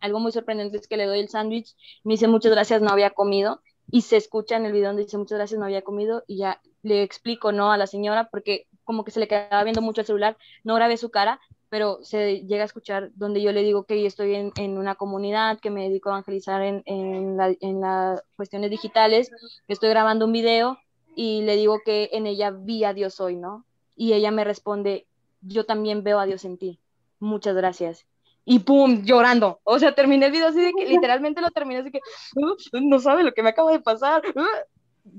Algo 0.00 0.20
muy 0.20 0.32
sorprendente 0.32 0.76
es 0.76 0.88
que 0.88 0.96
le 0.96 1.06
doy 1.06 1.20
el 1.20 1.28
sándwich, 1.28 1.74
me 2.04 2.14
dice 2.14 2.28
muchas 2.28 2.52
gracias, 2.52 2.82
no 2.82 2.90
había 2.90 3.10
comido, 3.10 3.62
y 3.90 4.02
se 4.02 4.16
escucha 4.16 4.56
en 4.56 4.66
el 4.66 4.72
video 4.72 4.88
donde 4.88 5.04
dice 5.04 5.18
muchas 5.18 5.38
gracias, 5.38 5.58
no 5.58 5.64
había 5.64 5.82
comido, 5.82 6.24
y 6.26 6.38
ya 6.38 6.60
le 6.82 7.02
explico, 7.02 7.52
¿no? 7.52 7.72
A 7.72 7.78
la 7.78 7.86
señora, 7.86 8.28
porque 8.30 8.66
como 8.84 9.04
que 9.04 9.10
se 9.10 9.20
le 9.20 9.28
quedaba 9.28 9.64
viendo 9.64 9.82
mucho 9.82 10.02
el 10.02 10.06
celular, 10.06 10.36
no 10.62 10.74
grabé 10.74 10.96
su 10.96 11.10
cara, 11.10 11.40
pero 11.68 11.98
se 12.02 12.42
llega 12.42 12.62
a 12.62 12.66
escuchar 12.66 13.10
donde 13.14 13.42
yo 13.42 13.52
le 13.52 13.62
digo 13.62 13.84
que 13.84 14.06
estoy 14.06 14.34
en, 14.34 14.52
en, 14.56 14.78
una 14.78 14.94
comunidad, 14.94 15.58
que 15.58 15.70
me 15.70 15.88
dedico 15.88 16.08
a 16.08 16.12
evangelizar 16.12 16.62
en, 16.62 16.82
en, 16.86 17.36
la, 17.36 17.54
en 17.60 17.80
las 17.80 18.22
cuestiones 18.36 18.70
digitales, 18.70 19.30
que 19.66 19.72
estoy 19.72 19.88
grabando 19.88 20.26
un 20.26 20.32
video 20.32 20.78
y 21.14 21.42
le 21.42 21.56
digo 21.56 21.80
que 21.84 22.10
en 22.12 22.26
ella 22.26 22.50
vi 22.50 22.84
a 22.84 22.92
Dios 22.92 23.20
hoy, 23.20 23.36
¿no? 23.36 23.64
Y 23.96 24.12
ella 24.12 24.30
me 24.30 24.44
responde, 24.44 25.06
yo 25.40 25.64
también 25.64 26.04
veo 26.04 26.20
a 26.20 26.26
Dios 26.26 26.44
en 26.44 26.58
ti. 26.58 26.78
Muchas 27.18 27.56
gracias. 27.56 28.06
Y 28.44 28.60
pum, 28.60 29.02
llorando. 29.02 29.60
O 29.64 29.78
sea, 29.78 29.94
terminé 29.94 30.26
el 30.26 30.32
video 30.32 30.48
así 30.48 30.60
de 30.60 30.72
que 30.72 30.86
literalmente 30.88 31.40
lo 31.40 31.50
terminé 31.50 31.80
así 31.80 31.90
que 31.90 32.00
no 32.80 33.00
sabe 33.00 33.24
lo 33.24 33.32
que 33.32 33.42
me 33.42 33.48
acaba 33.48 33.72
de 33.72 33.80
pasar. 33.80 34.22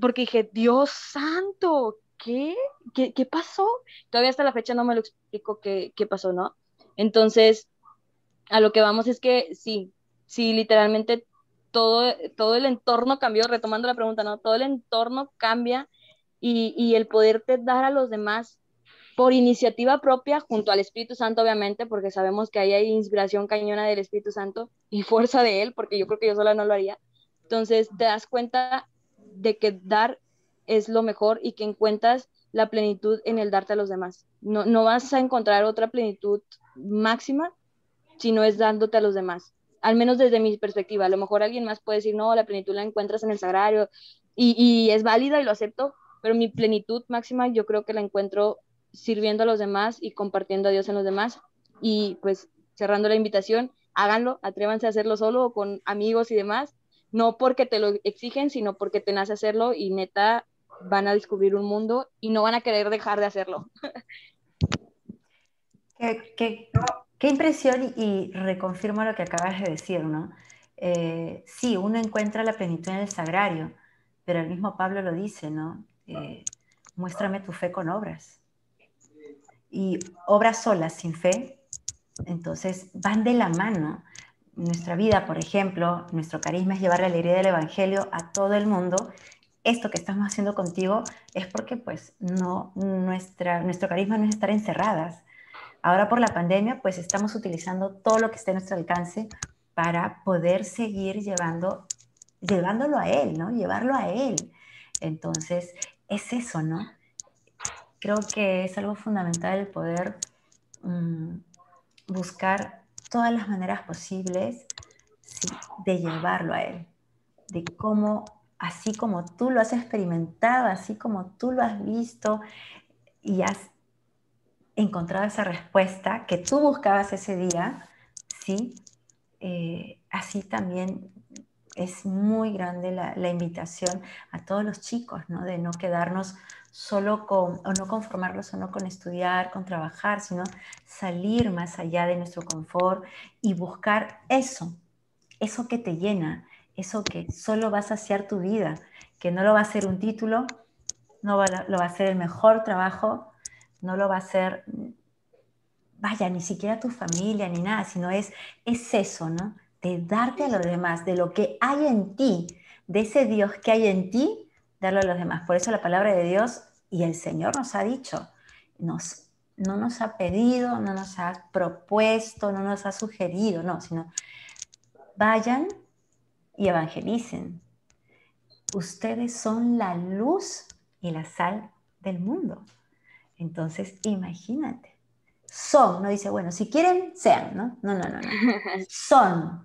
Porque 0.00 0.22
dije, 0.22 0.48
Dios 0.52 0.90
santo, 0.90 1.96
¿qué? 2.18 2.54
¿Qué, 2.94 3.12
qué 3.12 3.26
pasó? 3.26 3.66
Todavía 4.10 4.30
hasta 4.30 4.44
la 4.44 4.52
fecha 4.52 4.74
no 4.74 4.84
me 4.84 4.94
lo 4.94 5.00
explico 5.00 5.60
qué, 5.60 5.92
qué 5.96 6.06
pasó, 6.06 6.32
¿no? 6.32 6.54
Entonces, 6.96 7.68
a 8.50 8.60
lo 8.60 8.72
que 8.72 8.80
vamos 8.80 9.06
es 9.06 9.20
que 9.20 9.54
sí, 9.54 9.92
sí, 10.26 10.52
literalmente 10.52 11.26
todo, 11.70 12.14
todo 12.36 12.54
el 12.54 12.66
entorno 12.66 13.18
cambió, 13.18 13.44
retomando 13.44 13.88
la 13.88 13.94
pregunta, 13.94 14.24
¿no? 14.24 14.38
Todo 14.38 14.54
el 14.54 14.62
entorno 14.62 15.32
cambia 15.36 15.88
y, 16.40 16.74
y 16.76 16.94
el 16.94 17.06
poderte 17.06 17.58
dar 17.58 17.84
a 17.84 17.90
los 17.90 18.10
demás 18.10 18.58
por 19.16 19.32
iniciativa 19.32 20.00
propia, 20.00 20.38
junto 20.38 20.70
al 20.70 20.78
Espíritu 20.78 21.16
Santo, 21.16 21.42
obviamente, 21.42 21.86
porque 21.86 22.12
sabemos 22.12 22.50
que 22.50 22.60
ahí 22.60 22.72
hay 22.72 22.86
inspiración 22.86 23.48
cañona 23.48 23.84
del 23.84 23.98
Espíritu 23.98 24.30
Santo 24.30 24.70
y 24.90 25.02
fuerza 25.02 25.42
de 25.42 25.62
Él, 25.62 25.74
porque 25.74 25.98
yo 25.98 26.06
creo 26.06 26.20
que 26.20 26.28
yo 26.28 26.36
sola 26.36 26.54
no 26.54 26.64
lo 26.64 26.72
haría. 26.72 26.98
Entonces, 27.42 27.88
te 27.98 28.04
das 28.04 28.28
cuenta 28.28 28.88
de 29.16 29.58
que 29.58 29.80
dar 29.82 30.20
es 30.68 30.88
lo 30.88 31.02
mejor 31.02 31.40
y 31.42 31.52
que 31.52 31.64
encuentras 31.64 32.28
la 32.52 32.70
plenitud 32.70 33.20
en 33.24 33.38
el 33.38 33.50
darte 33.50 33.72
a 33.72 33.76
los 33.76 33.88
demás. 33.88 34.26
No, 34.40 34.64
no 34.64 34.84
vas 34.84 35.12
a 35.12 35.18
encontrar 35.18 35.64
otra 35.64 35.88
plenitud 35.88 36.40
máxima 36.76 37.52
si 38.18 38.30
no 38.30 38.44
es 38.44 38.56
dándote 38.56 38.98
a 38.98 39.00
los 39.00 39.14
demás 39.14 39.52
al 39.80 39.96
menos 39.96 40.18
desde 40.18 40.40
mi 40.40 40.56
perspectiva. 40.56 41.06
A 41.06 41.08
lo 41.08 41.16
mejor 41.16 41.42
alguien 41.42 41.64
más 41.64 41.80
puede 41.80 41.98
decir, 41.98 42.14
no, 42.14 42.34
la 42.34 42.46
plenitud 42.46 42.74
la 42.74 42.82
encuentras 42.82 43.22
en 43.22 43.30
el 43.30 43.38
sagrario 43.38 43.88
y, 44.34 44.90
es 44.90 45.02
válida 45.02 45.40
y 45.40 45.44
lo 45.44 45.50
acepto, 45.50 45.94
pero 46.22 46.34
mi 46.34 46.48
plenitud 46.48 47.04
máxima 47.08 47.48
yo 47.48 47.66
creo 47.66 47.84
que 47.84 47.92
la 47.92 48.00
encuentro 48.00 48.58
sirviendo 48.92 49.42
a 49.42 49.46
los 49.46 49.58
demás 49.58 49.98
y 50.00 50.12
compartiendo 50.12 50.68
a 50.68 50.72
Dios 50.72 50.88
en 50.88 50.94
los 50.94 51.04
demás. 51.04 51.40
Y 51.80 52.18
pues 52.22 52.48
cerrando 52.74 53.08
la 53.08 53.16
invitación, 53.16 53.72
háganlo, 53.94 54.38
atrévanse 54.42 54.86
a 54.86 54.90
hacerlo 54.90 55.16
solo 55.16 55.44
o 55.44 55.52
con 55.52 55.82
amigos 55.84 56.30
y 56.30 56.36
demás, 56.36 56.76
no 57.10 57.36
porque 57.36 57.66
te 57.66 57.78
lo 57.78 57.94
exigen, 58.04 58.50
sino 58.50 58.76
porque 58.76 59.00
te 59.00 59.12
nace 59.12 59.32
hacerlo 59.32 59.74
y 59.74 59.90
neta 59.90 60.46
van 60.82 61.08
a 61.08 61.14
descubrir 61.14 61.54
un 61.54 61.64
mundo 61.64 62.08
y 62.20 62.30
no 62.30 62.42
van 62.42 62.54
a 62.54 62.60
querer 62.60 62.90
dejar 62.90 63.20
de 63.20 63.26
hacerlo. 63.26 63.70
¿Qué, 65.98 66.70
Qué 67.18 67.28
impresión 67.28 67.94
y 67.96 68.30
reconfirmo 68.32 69.02
lo 69.02 69.14
que 69.14 69.22
acabas 69.22 69.60
de 69.60 69.72
decir, 69.72 70.04
¿no? 70.04 70.30
Eh, 70.76 71.42
sí, 71.46 71.76
uno 71.76 71.98
encuentra 71.98 72.44
la 72.44 72.52
plenitud 72.52 72.92
en 72.92 72.98
el 72.98 73.08
sagrario, 73.08 73.72
pero 74.24 74.38
el 74.38 74.48
mismo 74.48 74.76
Pablo 74.76 75.02
lo 75.02 75.12
dice, 75.12 75.50
¿no? 75.50 75.84
Eh, 76.06 76.44
muéstrame 76.94 77.40
tu 77.40 77.52
fe 77.52 77.72
con 77.72 77.88
obras. 77.88 78.40
Y 79.68 79.98
obras 80.28 80.62
solas, 80.62 80.94
sin 80.94 81.12
fe, 81.12 81.58
entonces 82.26 82.90
van 82.94 83.24
de 83.24 83.34
la 83.34 83.48
mano. 83.48 84.04
Nuestra 84.54 84.94
vida, 84.94 85.26
por 85.26 85.38
ejemplo, 85.38 86.06
nuestro 86.12 86.40
carisma 86.40 86.74
es 86.74 86.80
llevar 86.80 87.00
la 87.00 87.06
alegría 87.06 87.34
del 87.34 87.46
Evangelio 87.46 88.08
a 88.12 88.30
todo 88.30 88.54
el 88.54 88.66
mundo. 88.68 89.12
Esto 89.68 89.90
que 89.90 89.98
estamos 89.98 90.26
haciendo 90.26 90.54
contigo 90.54 91.04
es 91.34 91.46
porque 91.46 91.76
pues 91.76 92.14
no, 92.18 92.72
nuestra, 92.74 93.62
nuestro 93.62 93.88
carisma 93.88 94.16
no 94.16 94.24
es 94.24 94.30
estar 94.30 94.50
encerradas, 94.50 95.22
Ahora 95.82 96.08
por 96.08 96.18
la 96.18 96.26
pandemia, 96.28 96.82
pues 96.82 96.98
estamos 96.98 97.34
utilizando 97.34 97.92
todo 97.92 98.18
lo 98.18 98.30
que 98.30 98.36
esté 98.36 98.50
a 98.50 98.54
nuestro 98.54 98.76
alcance 98.76 99.28
para 99.74 100.22
poder 100.24 100.64
seguir 100.64 101.20
llevando, 101.20 101.86
llevándolo 102.40 102.98
a 102.98 103.08
Él, 103.08 103.38
¿no? 103.38 103.50
Llevarlo 103.50 103.94
a 103.94 104.08
Él. 104.08 104.34
Entonces, 105.00 105.72
es 106.08 106.32
eso, 106.32 106.62
¿no? 106.62 106.80
Creo 108.00 108.16
que 108.34 108.64
es 108.64 108.76
algo 108.76 108.96
fundamental 108.96 109.58
el 109.58 109.68
poder 109.68 110.18
mm, 110.82 111.36
buscar 112.08 112.82
todas 113.10 113.32
las 113.32 113.48
maneras 113.48 113.82
posibles 113.82 114.66
de 115.84 115.98
llevarlo 115.98 116.54
a 116.54 116.62
Él, 116.62 116.86
de 117.48 117.64
cómo, 117.76 118.24
así 118.58 118.94
como 118.94 119.24
tú 119.24 119.50
lo 119.50 119.60
has 119.60 119.72
experimentado, 119.72 120.66
así 120.66 120.96
como 120.96 121.26
tú 121.38 121.52
lo 121.52 121.62
has 121.62 121.84
visto 121.84 122.40
y 123.22 123.42
has 123.42 123.70
encontrado 124.76 125.26
esa 125.26 125.44
respuesta 125.44 126.26
que 126.26 126.38
tú 126.38 126.60
buscabas 126.60 127.12
ese 127.12 127.36
día, 127.36 127.88
¿sí? 128.40 128.74
Eh, 129.40 129.98
así 130.10 130.42
también 130.42 131.12
es 131.74 132.04
muy 132.04 132.52
grande 132.52 132.90
la, 132.90 133.28
invitación 133.28 134.02
a 134.32 134.44
todos 134.44 134.64
los 134.64 134.80
chicos, 134.80 135.22
¿no? 135.28 135.42
De 135.42 135.58
no 135.58 135.70
quedarnos 135.70 136.34
solo 136.72 137.26
con, 137.26 137.60
o 137.64 137.72
no 137.72 137.86
conformarnos 137.86 138.48
solo 138.48 138.70
con 138.70 138.86
estudiar, 138.86 139.50
con 139.50 139.64
trabajar, 139.64 140.20
sino 140.20 140.42
salir 140.84 141.50
más 141.50 141.78
allá 141.78 142.06
de 142.06 142.16
nuestro 142.16 142.42
confort 142.42 143.04
y 143.40 143.54
buscar 143.54 144.20
eso, 144.28 144.76
eso 145.38 145.68
que 145.68 145.78
te 145.78 145.96
llena, 145.96 146.47
eso 146.78 147.04
que 147.04 147.30
solo 147.30 147.70
va 147.70 147.80
a 147.80 147.82
saciar 147.82 148.28
tu 148.28 148.38
vida, 148.38 148.76
que 149.18 149.30
no 149.30 149.42
lo 149.42 149.52
va 149.52 149.60
a 149.60 149.62
hacer 149.62 149.86
un 149.86 149.98
título, 149.98 150.46
no 151.22 151.44
lo 151.68 151.78
va 151.78 151.84
a 151.84 151.88
hacer 151.88 152.08
el 152.08 152.16
mejor 152.16 152.62
trabajo, 152.62 153.32
no 153.80 153.96
lo 153.96 154.08
va 154.08 154.16
a 154.16 154.18
hacer, 154.18 154.64
vaya, 155.98 156.30
ni 156.30 156.40
siquiera 156.40 156.80
tu 156.80 156.90
familia 156.90 157.48
ni 157.48 157.60
nada, 157.60 157.84
sino 157.84 158.10
es, 158.10 158.32
es 158.64 158.94
eso, 158.94 159.28
¿no? 159.28 159.56
De 159.82 160.00
darte 160.00 160.44
a 160.44 160.48
los 160.48 160.62
demás, 160.62 161.04
de 161.04 161.16
lo 161.16 161.32
que 161.32 161.58
hay 161.60 161.86
en 161.86 162.14
ti, 162.16 162.46
de 162.86 163.00
ese 163.00 163.26
Dios 163.26 163.52
que 163.62 163.72
hay 163.72 163.86
en 163.86 164.10
ti, 164.10 164.50
darlo 164.80 165.00
a 165.00 165.04
los 165.04 165.18
demás. 165.18 165.42
Por 165.46 165.56
eso 165.56 165.70
la 165.70 165.82
palabra 165.82 166.14
de 166.14 166.24
Dios 166.24 166.62
y 166.90 167.02
el 167.02 167.14
Señor 167.14 167.56
nos 167.56 167.74
ha 167.74 167.84
dicho, 167.84 168.28
nos 168.78 169.24
no 169.58 169.76
nos 169.76 170.00
ha 170.00 170.16
pedido, 170.16 170.78
no 170.78 170.94
nos 170.94 171.18
ha 171.18 171.48
propuesto, 171.52 172.52
no 172.52 172.60
nos 172.60 172.86
ha 172.86 172.92
sugerido, 172.92 173.64
no, 173.64 173.80
sino 173.80 174.12
vayan 175.16 175.66
y 176.58 176.68
evangelicen. 176.68 177.62
Ustedes 178.74 179.34
son 179.34 179.78
la 179.78 179.94
luz 179.94 180.66
y 181.00 181.12
la 181.12 181.24
sal 181.24 181.70
del 182.00 182.18
mundo. 182.18 182.66
Entonces, 183.36 183.94
imagínate. 184.02 184.98
Son, 185.46 186.02
no 186.02 186.10
dice, 186.10 186.28
bueno, 186.28 186.52
si 186.52 186.68
quieren, 186.68 187.12
sean, 187.16 187.56
¿no? 187.56 187.78
No, 187.80 187.94
no, 187.94 188.08
no, 188.08 188.20
no. 188.20 188.28
Son. 188.88 189.62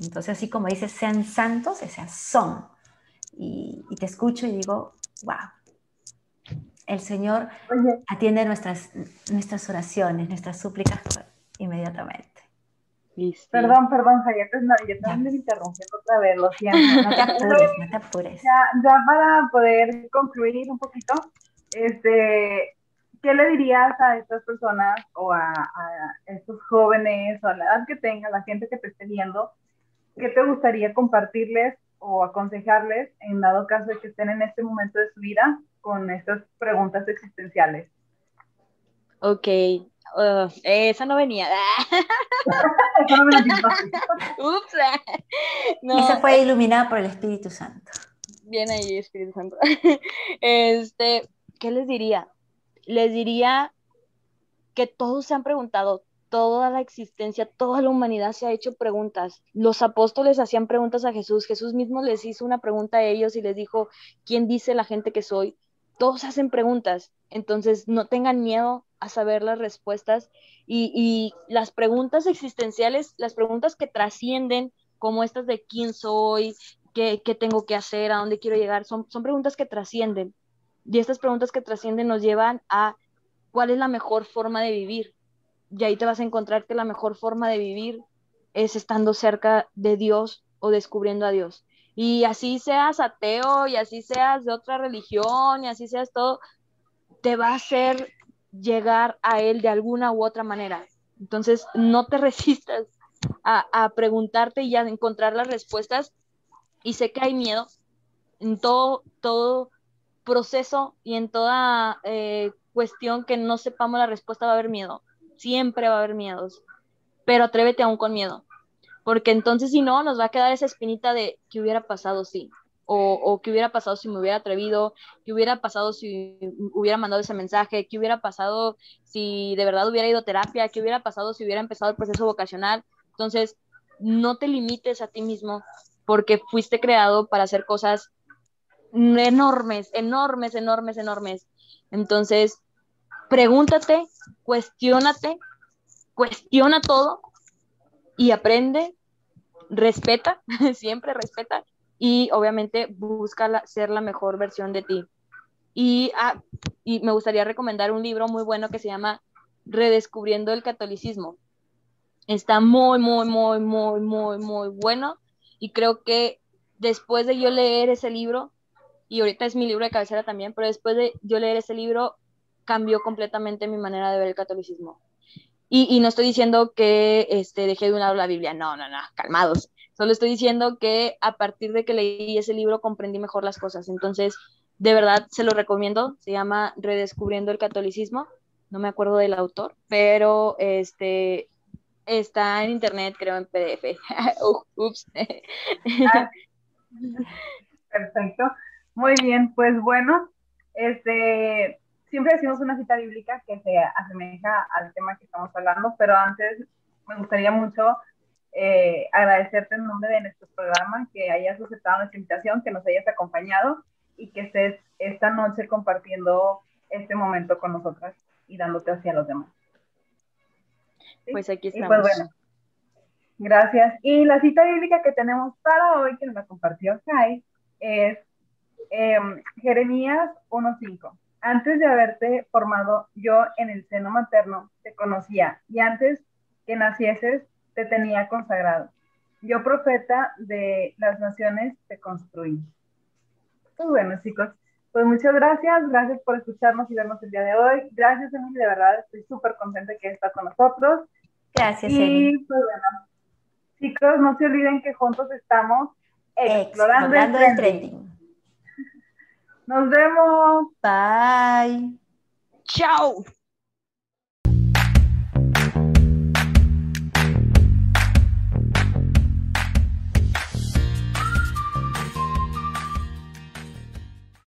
Entonces, 0.00 0.36
así 0.36 0.48
como 0.48 0.68
dice, 0.68 0.88
sean 0.88 1.24
santos, 1.24 1.82
o 1.82 1.88
sea, 1.88 2.08
son. 2.08 2.66
Y, 3.32 3.84
te 3.98 4.06
escucho 4.06 4.46
y 4.46 4.52
digo, 4.52 4.94
wow. 5.24 5.36
El 6.86 7.00
Señor 7.00 7.48
atiende 8.06 8.44
nuestras, 8.44 8.90
nuestras 9.30 9.68
oraciones, 9.68 10.28
nuestras 10.28 10.58
súplicas 10.58 11.00
inmediatamente. 11.58 12.35
Perdón, 13.50 13.88
perdón, 13.88 14.22
Javier, 14.22 14.50
no, 14.60 14.74
yo 14.86 14.98
también 15.00 15.22
me 15.22 15.30
interrumpí 15.30 15.80
otra 15.98 16.18
vez, 16.18 16.36
lo 16.36 16.50
siento. 16.52 16.78
No 17.02 17.14
te 17.14 17.20
apures, 17.22 17.70
no 17.78 17.90
te 17.90 17.96
apures. 17.96 18.42
Ya, 18.42 18.68
ya 18.84 19.02
para 19.06 19.48
poder 19.50 20.10
concluir 20.10 20.70
un 20.70 20.78
poquito, 20.78 21.14
este, 21.74 22.76
¿qué 23.22 23.34
le 23.34 23.48
dirías 23.50 23.98
a 24.00 24.18
estas 24.18 24.42
personas 24.44 24.96
o 25.14 25.32
a, 25.32 25.52
estos 26.26 26.60
jóvenes 26.68 27.42
o 27.42 27.46
a 27.46 27.56
la 27.56 27.64
edad 27.64 27.86
que 27.86 27.96
tenga, 27.96 28.28
la 28.28 28.42
gente 28.42 28.68
que 28.68 28.76
te 28.76 28.88
esté 28.88 29.06
viendo, 29.06 29.50
qué 30.16 30.28
te 30.28 30.44
gustaría 30.44 30.92
compartirles 30.92 31.74
o 31.98 32.22
aconsejarles 32.22 33.10
en 33.20 33.40
dado 33.40 33.66
caso 33.66 33.86
de 33.86 33.98
que 33.98 34.08
estén 34.08 34.28
en 34.28 34.42
este 34.42 34.62
momento 34.62 34.98
de 34.98 35.10
su 35.14 35.20
vida 35.20 35.58
con 35.80 36.10
estas 36.10 36.42
preguntas 36.58 37.08
existenciales? 37.08 37.90
Ok, 39.20 39.48
uh, 40.14 40.48
esa 40.62 41.06
no 41.06 41.16
venía. 41.16 41.48
Ups. 44.38 44.72
No. 45.82 45.98
Esa 45.98 46.18
fue 46.18 46.40
iluminada 46.40 46.88
por 46.88 46.98
el 46.98 47.06
Espíritu 47.06 47.50
Santo. 47.50 47.90
Bien 48.44 48.70
ahí, 48.70 48.98
Espíritu 48.98 49.32
Santo. 49.32 49.56
Este, 50.40 51.28
¿qué 51.58 51.70
les 51.70 51.88
diría? 51.88 52.28
Les 52.84 53.12
diría 53.12 53.72
que 54.74 54.86
todos 54.86 55.26
se 55.26 55.34
han 55.34 55.42
preguntado, 55.42 56.04
toda 56.28 56.70
la 56.70 56.80
existencia, 56.80 57.46
toda 57.46 57.82
la 57.82 57.90
humanidad 57.90 58.32
se 58.32 58.46
ha 58.46 58.52
hecho 58.52 58.74
preguntas. 58.74 59.42
Los 59.52 59.82
apóstoles 59.82 60.38
hacían 60.38 60.66
preguntas 60.66 61.04
a 61.04 61.12
Jesús, 61.12 61.46
Jesús 61.46 61.74
mismo 61.74 62.02
les 62.02 62.24
hizo 62.24 62.44
una 62.44 62.58
pregunta 62.58 62.98
a 62.98 63.04
ellos 63.04 63.36
y 63.36 63.42
les 63.42 63.56
dijo, 63.56 63.88
¿quién 64.24 64.46
dice 64.46 64.74
la 64.74 64.84
gente 64.84 65.12
que 65.12 65.22
soy? 65.22 65.56
Todos 65.98 66.24
hacen 66.24 66.50
preguntas, 66.50 67.12
entonces 67.30 67.88
no 67.88 68.06
tengan 68.06 68.42
miedo 68.42 68.84
a 69.00 69.08
saber 69.08 69.42
las 69.42 69.58
respuestas 69.58 70.30
y, 70.66 71.32
las 71.48 71.70
preguntas 71.70 72.26
existenciales, 72.26 73.14
las 73.18 73.34
preguntas 73.34 73.76
que 73.76 73.86
trascienden, 73.86 74.72
como 74.98 75.22
estas 75.22 75.46
de 75.46 75.62
quién 75.62 75.92
soy, 75.92 76.56
qué, 76.94 77.20
tengo 77.38 77.66
que 77.66 77.74
hacer, 77.74 78.10
a 78.10 78.16
dónde 78.16 78.38
quiero 78.38 78.56
llegar, 78.56 78.84
son, 78.84 79.06
preguntas 79.22 79.56
que 79.56 79.66
trascienden. 79.66 80.34
Y 80.84 80.98
estas 80.98 81.18
preguntas 81.18 81.52
que 81.52 81.60
trascienden 81.60 82.08
nos 82.08 82.22
llevan 82.22 82.62
a 82.68 82.96
cuál 83.50 83.70
es 83.70 83.78
la 83.78 83.88
mejor 83.88 84.24
forma 84.24 84.62
de 84.62 84.70
vivir. 84.72 85.14
Y 85.70 85.84
ahí 85.84 85.96
te 85.96 86.06
vas 86.06 86.20
a 86.20 86.22
encontrar 86.22 86.66
que 86.66 86.74
la 86.74 86.84
mejor 86.84 87.16
forma 87.16 87.48
de 87.48 87.58
vivir 87.58 88.02
es 88.54 88.76
estando 88.76 89.12
cerca 89.12 89.68
de 89.74 89.96
Dios 89.96 90.44
o 90.58 90.70
descubriendo 90.70 91.26
a 91.26 91.30
Dios. 91.30 91.65
Y 91.96 92.24
así 92.24 92.58
seas 92.58 93.00
ateo 93.00 93.66
y 93.66 93.76
así 93.76 94.02
seas 94.02 94.44
de 94.44 94.52
otra 94.52 94.78
religión 94.78 95.64
y 95.64 95.68
así 95.68 95.88
seas 95.88 96.12
todo, 96.12 96.40
te 97.22 97.36
va 97.36 97.48
a 97.48 97.54
hacer 97.54 98.12
llegar 98.52 99.18
a 99.22 99.40
Él 99.40 99.62
de 99.62 99.68
alguna 99.68 100.12
u 100.12 100.24
otra 100.24 100.44
manera. 100.44 100.86
Entonces, 101.18 101.66
no 101.74 102.06
te 102.06 102.18
resistas 102.18 102.86
a, 103.42 103.64
a 103.72 103.88
preguntarte 103.88 104.62
y 104.62 104.76
a 104.76 104.82
encontrar 104.82 105.34
las 105.34 105.48
respuestas. 105.48 106.12
Y 106.82 106.92
sé 106.92 107.10
que 107.12 107.20
hay 107.24 107.34
miedo 107.34 107.66
en 108.38 108.60
todo, 108.60 109.02
todo 109.20 109.70
proceso 110.24 110.94
y 111.02 111.14
en 111.14 111.30
toda 111.30 112.00
eh, 112.04 112.52
cuestión 112.74 113.24
que 113.24 113.36
no 113.36 113.56
sepamos 113.56 113.98
la 113.98 114.06
respuesta 114.06 114.44
va 114.44 114.52
a 114.52 114.54
haber 114.54 114.68
miedo. 114.68 115.02
Siempre 115.36 115.88
va 115.88 115.94
a 115.94 115.98
haber 115.98 116.14
miedos. 116.14 116.62
Pero 117.24 117.44
atrévete 117.44 117.82
aún 117.82 117.96
con 117.96 118.12
miedo. 118.12 118.44
Porque 119.06 119.30
entonces 119.30 119.70
si 119.70 119.82
no, 119.82 120.02
nos 120.02 120.18
va 120.18 120.24
a 120.24 120.28
quedar 120.30 120.50
esa 120.50 120.66
espinita 120.66 121.14
de 121.14 121.38
qué 121.48 121.60
hubiera 121.60 121.86
pasado 121.86 122.24
si. 122.24 122.50
O, 122.86 123.12
o 123.14 123.40
qué 123.40 123.52
hubiera 123.52 123.70
pasado 123.70 123.94
si 123.94 124.08
me 124.08 124.18
hubiera 124.18 124.38
atrevido, 124.38 124.94
qué 125.24 125.32
hubiera 125.32 125.60
pasado 125.60 125.92
si 125.92 126.36
hubiera 126.74 126.96
mandado 126.96 127.20
ese 127.20 127.32
mensaje, 127.32 127.86
qué 127.86 127.98
hubiera 128.00 128.20
pasado 128.20 128.76
si 129.04 129.54
de 129.54 129.64
verdad 129.64 129.88
hubiera 129.88 130.08
ido 130.08 130.18
a 130.18 130.24
terapia, 130.24 130.68
qué 130.70 130.80
hubiera 130.80 131.04
pasado 131.04 131.34
si 131.34 131.44
hubiera 131.44 131.60
empezado 131.60 131.92
el 131.92 131.96
proceso 131.96 132.24
vocacional. 132.24 132.82
Entonces, 133.10 133.56
no 134.00 134.38
te 134.38 134.48
limites 134.48 135.00
a 135.00 135.06
ti 135.06 135.22
mismo 135.22 135.62
porque 136.04 136.42
fuiste 136.50 136.80
creado 136.80 137.28
para 137.28 137.44
hacer 137.44 137.64
cosas 137.64 138.10
enormes, 138.92 139.88
enormes, 139.92 140.56
enormes, 140.56 140.96
enormes. 140.96 141.46
Entonces, 141.92 142.60
pregúntate, 143.30 144.04
cuestionate, 144.42 145.38
cuestiona 146.12 146.80
todo 146.80 147.20
y 148.16 148.30
aprende, 148.30 148.94
respeta, 149.70 150.42
siempre 150.74 151.14
respeta 151.14 151.64
y 151.98 152.30
obviamente 152.32 152.86
busca 152.90 153.66
ser 153.66 153.90
la 153.90 154.00
mejor 154.00 154.38
versión 154.38 154.72
de 154.72 154.82
ti. 154.82 155.04
Y, 155.74 156.12
ah, 156.16 156.42
y 156.84 157.00
me 157.00 157.12
gustaría 157.12 157.44
recomendar 157.44 157.92
un 157.92 158.02
libro 158.02 158.28
muy 158.28 158.42
bueno 158.42 158.68
que 158.68 158.78
se 158.78 158.88
llama 158.88 159.22
Redescubriendo 159.66 160.52
el 160.52 160.62
Catolicismo. 160.62 161.36
Está 162.26 162.60
muy, 162.60 162.98
muy, 162.98 163.26
muy, 163.26 163.60
muy, 163.60 164.00
muy, 164.00 164.38
muy 164.38 164.68
bueno 164.68 165.18
y 165.58 165.70
creo 165.70 166.02
que 166.02 166.40
después 166.78 167.26
de 167.26 167.38
yo 167.38 167.50
leer 167.50 167.88
ese 167.88 168.10
libro, 168.10 168.52
y 169.08 169.20
ahorita 169.20 169.44
es 169.44 169.54
mi 169.54 169.66
libro 169.66 169.84
de 169.84 169.90
cabecera 169.90 170.24
también, 170.24 170.52
pero 170.52 170.66
después 170.66 170.96
de 170.96 171.12
yo 171.22 171.38
leer 171.38 171.56
ese 171.56 171.74
libro 171.74 172.16
cambió 172.64 173.00
completamente 173.00 173.68
mi 173.68 173.76
manera 173.76 174.10
de 174.10 174.18
ver 174.18 174.28
el 174.28 174.34
catolicismo. 174.34 175.00
Y, 175.68 175.98
no 176.00 176.08
estoy 176.08 176.26
diciendo 176.26 176.72
que 176.74 177.26
este, 177.30 177.66
dejé 177.66 177.86
de 177.86 177.94
un 177.94 178.00
lado 178.00 178.14
la 178.14 178.28
Biblia, 178.28 178.54
no, 178.54 178.76
no, 178.76 178.88
no, 178.88 178.98
calmados. 179.14 179.70
Solo 179.96 180.12
estoy 180.12 180.30
diciendo 180.30 180.78
que 180.78 181.16
a 181.20 181.36
partir 181.36 181.72
de 181.72 181.84
que 181.84 181.94
leí 181.94 182.38
ese 182.38 182.54
libro 182.54 182.80
comprendí 182.80 183.18
mejor 183.18 183.42
las 183.42 183.58
cosas. 183.58 183.88
Entonces, 183.88 184.36
de 184.78 184.94
verdad 184.94 185.26
se 185.30 185.42
lo 185.42 185.52
recomiendo. 185.52 186.16
Se 186.20 186.30
llama 186.30 186.72
Redescubriendo 186.76 187.50
el 187.50 187.58
Catolicismo. 187.58 188.28
No 188.70 188.78
me 188.78 188.88
acuerdo 188.88 189.16
del 189.16 189.34
autor, 189.34 189.74
pero 189.88 190.56
este 190.58 191.48
está 192.04 192.62
en 192.62 192.70
internet, 192.70 193.16
creo, 193.18 193.36
en 193.36 193.46
PDF. 193.46 193.98
Ups. 194.76 195.06
Ah, 196.12 196.30
perfecto. 197.90 198.44
Muy 198.94 199.14
bien, 199.20 199.54
pues 199.54 199.80
bueno, 199.80 200.30
este, 200.74 201.80
siempre 202.08 202.34
decimos 202.34 202.60
una 202.60 202.76
cita 202.76 202.96
bíblica 202.96 203.42
que 203.46 203.58
se 203.60 203.78
asemeja 203.78 204.66
al 204.74 204.92
tema 204.94 205.16
que 205.16 205.24
estamos 205.24 205.54
hablando, 205.54 205.94
pero 205.98 206.16
antes 206.16 206.64
me 207.06 207.16
gustaría 207.16 207.50
mucho 207.50 207.96
eh, 208.52 209.08
agradecerte 209.12 209.74
en 209.74 209.86
nombre 209.86 210.10
de 210.10 210.20
nuestro 210.22 210.48
programa 210.54 211.08
que 211.12 211.30
hayas 211.30 211.60
aceptado 211.60 211.98
nuestra 211.98 212.18
invitación, 212.18 212.62
que 212.62 212.70
nos 212.70 212.86
hayas 212.86 213.06
acompañado 213.06 213.84
y 214.16 214.30
que 214.30 214.42
estés 214.42 214.80
esta 214.98 215.30
noche 215.30 215.68
compartiendo 215.68 216.60
este 216.88 217.14
momento 217.14 217.58
con 217.58 217.72
nosotras 217.72 218.14
y 218.48 218.56
dándote 218.56 218.92
hacia 218.92 219.12
los 219.12 219.26
demás. 219.26 219.48
Pues 221.30 221.50
aquí 221.50 221.70
pues 221.70 221.74
estamos. 221.74 222.02
pues 222.02 222.16
bueno, 222.16 222.30
gracias. 223.38 223.98
Y 224.02 224.24
la 224.24 224.40
cita 224.40 224.64
bíblica 224.64 225.02
que 225.02 225.12
tenemos 225.12 225.54
para 225.62 226.00
hoy, 226.00 226.16
que 226.16 226.26
nos 226.26 226.34
la 226.34 226.46
compartió 226.46 227.00
Kai, 227.04 227.42
es 227.80 228.18
Em, 228.90 229.42
Jeremías 229.56 230.30
1.5. 230.48 231.16
Antes 231.46 231.78
de 231.78 231.86
haberte 231.86 232.48
formado 232.50 233.06
yo 233.14 233.44
en 233.56 233.70
el 233.70 233.86
seno 233.86 234.10
materno, 234.10 234.68
te 234.82 234.94
conocía 234.94 235.60
y 235.68 235.78
antes 235.78 236.20
que 236.66 236.74
nacieses, 236.74 237.44
te 237.76 237.84
tenía 237.84 238.28
consagrado. 238.28 238.90
Yo, 239.42 239.62
profeta 239.62 240.32
de 240.38 240.96
las 240.98 241.20
naciones, 241.20 241.76
te 241.86 242.00
construí. 242.00 242.58
Pues 243.76 243.88
bueno, 243.88 244.18
chicos, 244.24 244.48
pues 244.90 245.06
muchas 245.06 245.32
gracias. 245.34 245.88
Gracias 245.88 246.18
por 246.22 246.36
escucharnos 246.36 246.90
y 246.90 246.96
vernos 246.96 247.22
el 247.22 247.30
día 247.30 247.42
de 247.42 247.54
hoy. 247.54 247.88
Gracias, 247.92 248.34
Emily, 248.34 248.58
de 248.58 248.66
verdad, 248.66 248.98
estoy 248.98 249.22
súper 249.28 249.54
contenta 249.54 249.92
que 250.00 250.08
está 250.08 250.30
con 250.30 250.46
nosotros. 250.46 251.08
Gracias, 251.54 251.92
y, 251.92 252.38
pues 252.38 252.60
bueno, 252.60 253.06
chicos, 253.78 254.18
no 254.18 254.36
se 254.36 254.46
olviden 254.46 254.82
que 254.82 254.94
juntos 254.94 255.30
estamos 255.30 255.90
explorando, 256.34 257.14
el 257.38 257.54
trending. 257.54 258.15
Nos 259.66 259.90
vemos. 259.90 260.66
Bye. 260.82 261.98
Chao. 262.64 263.24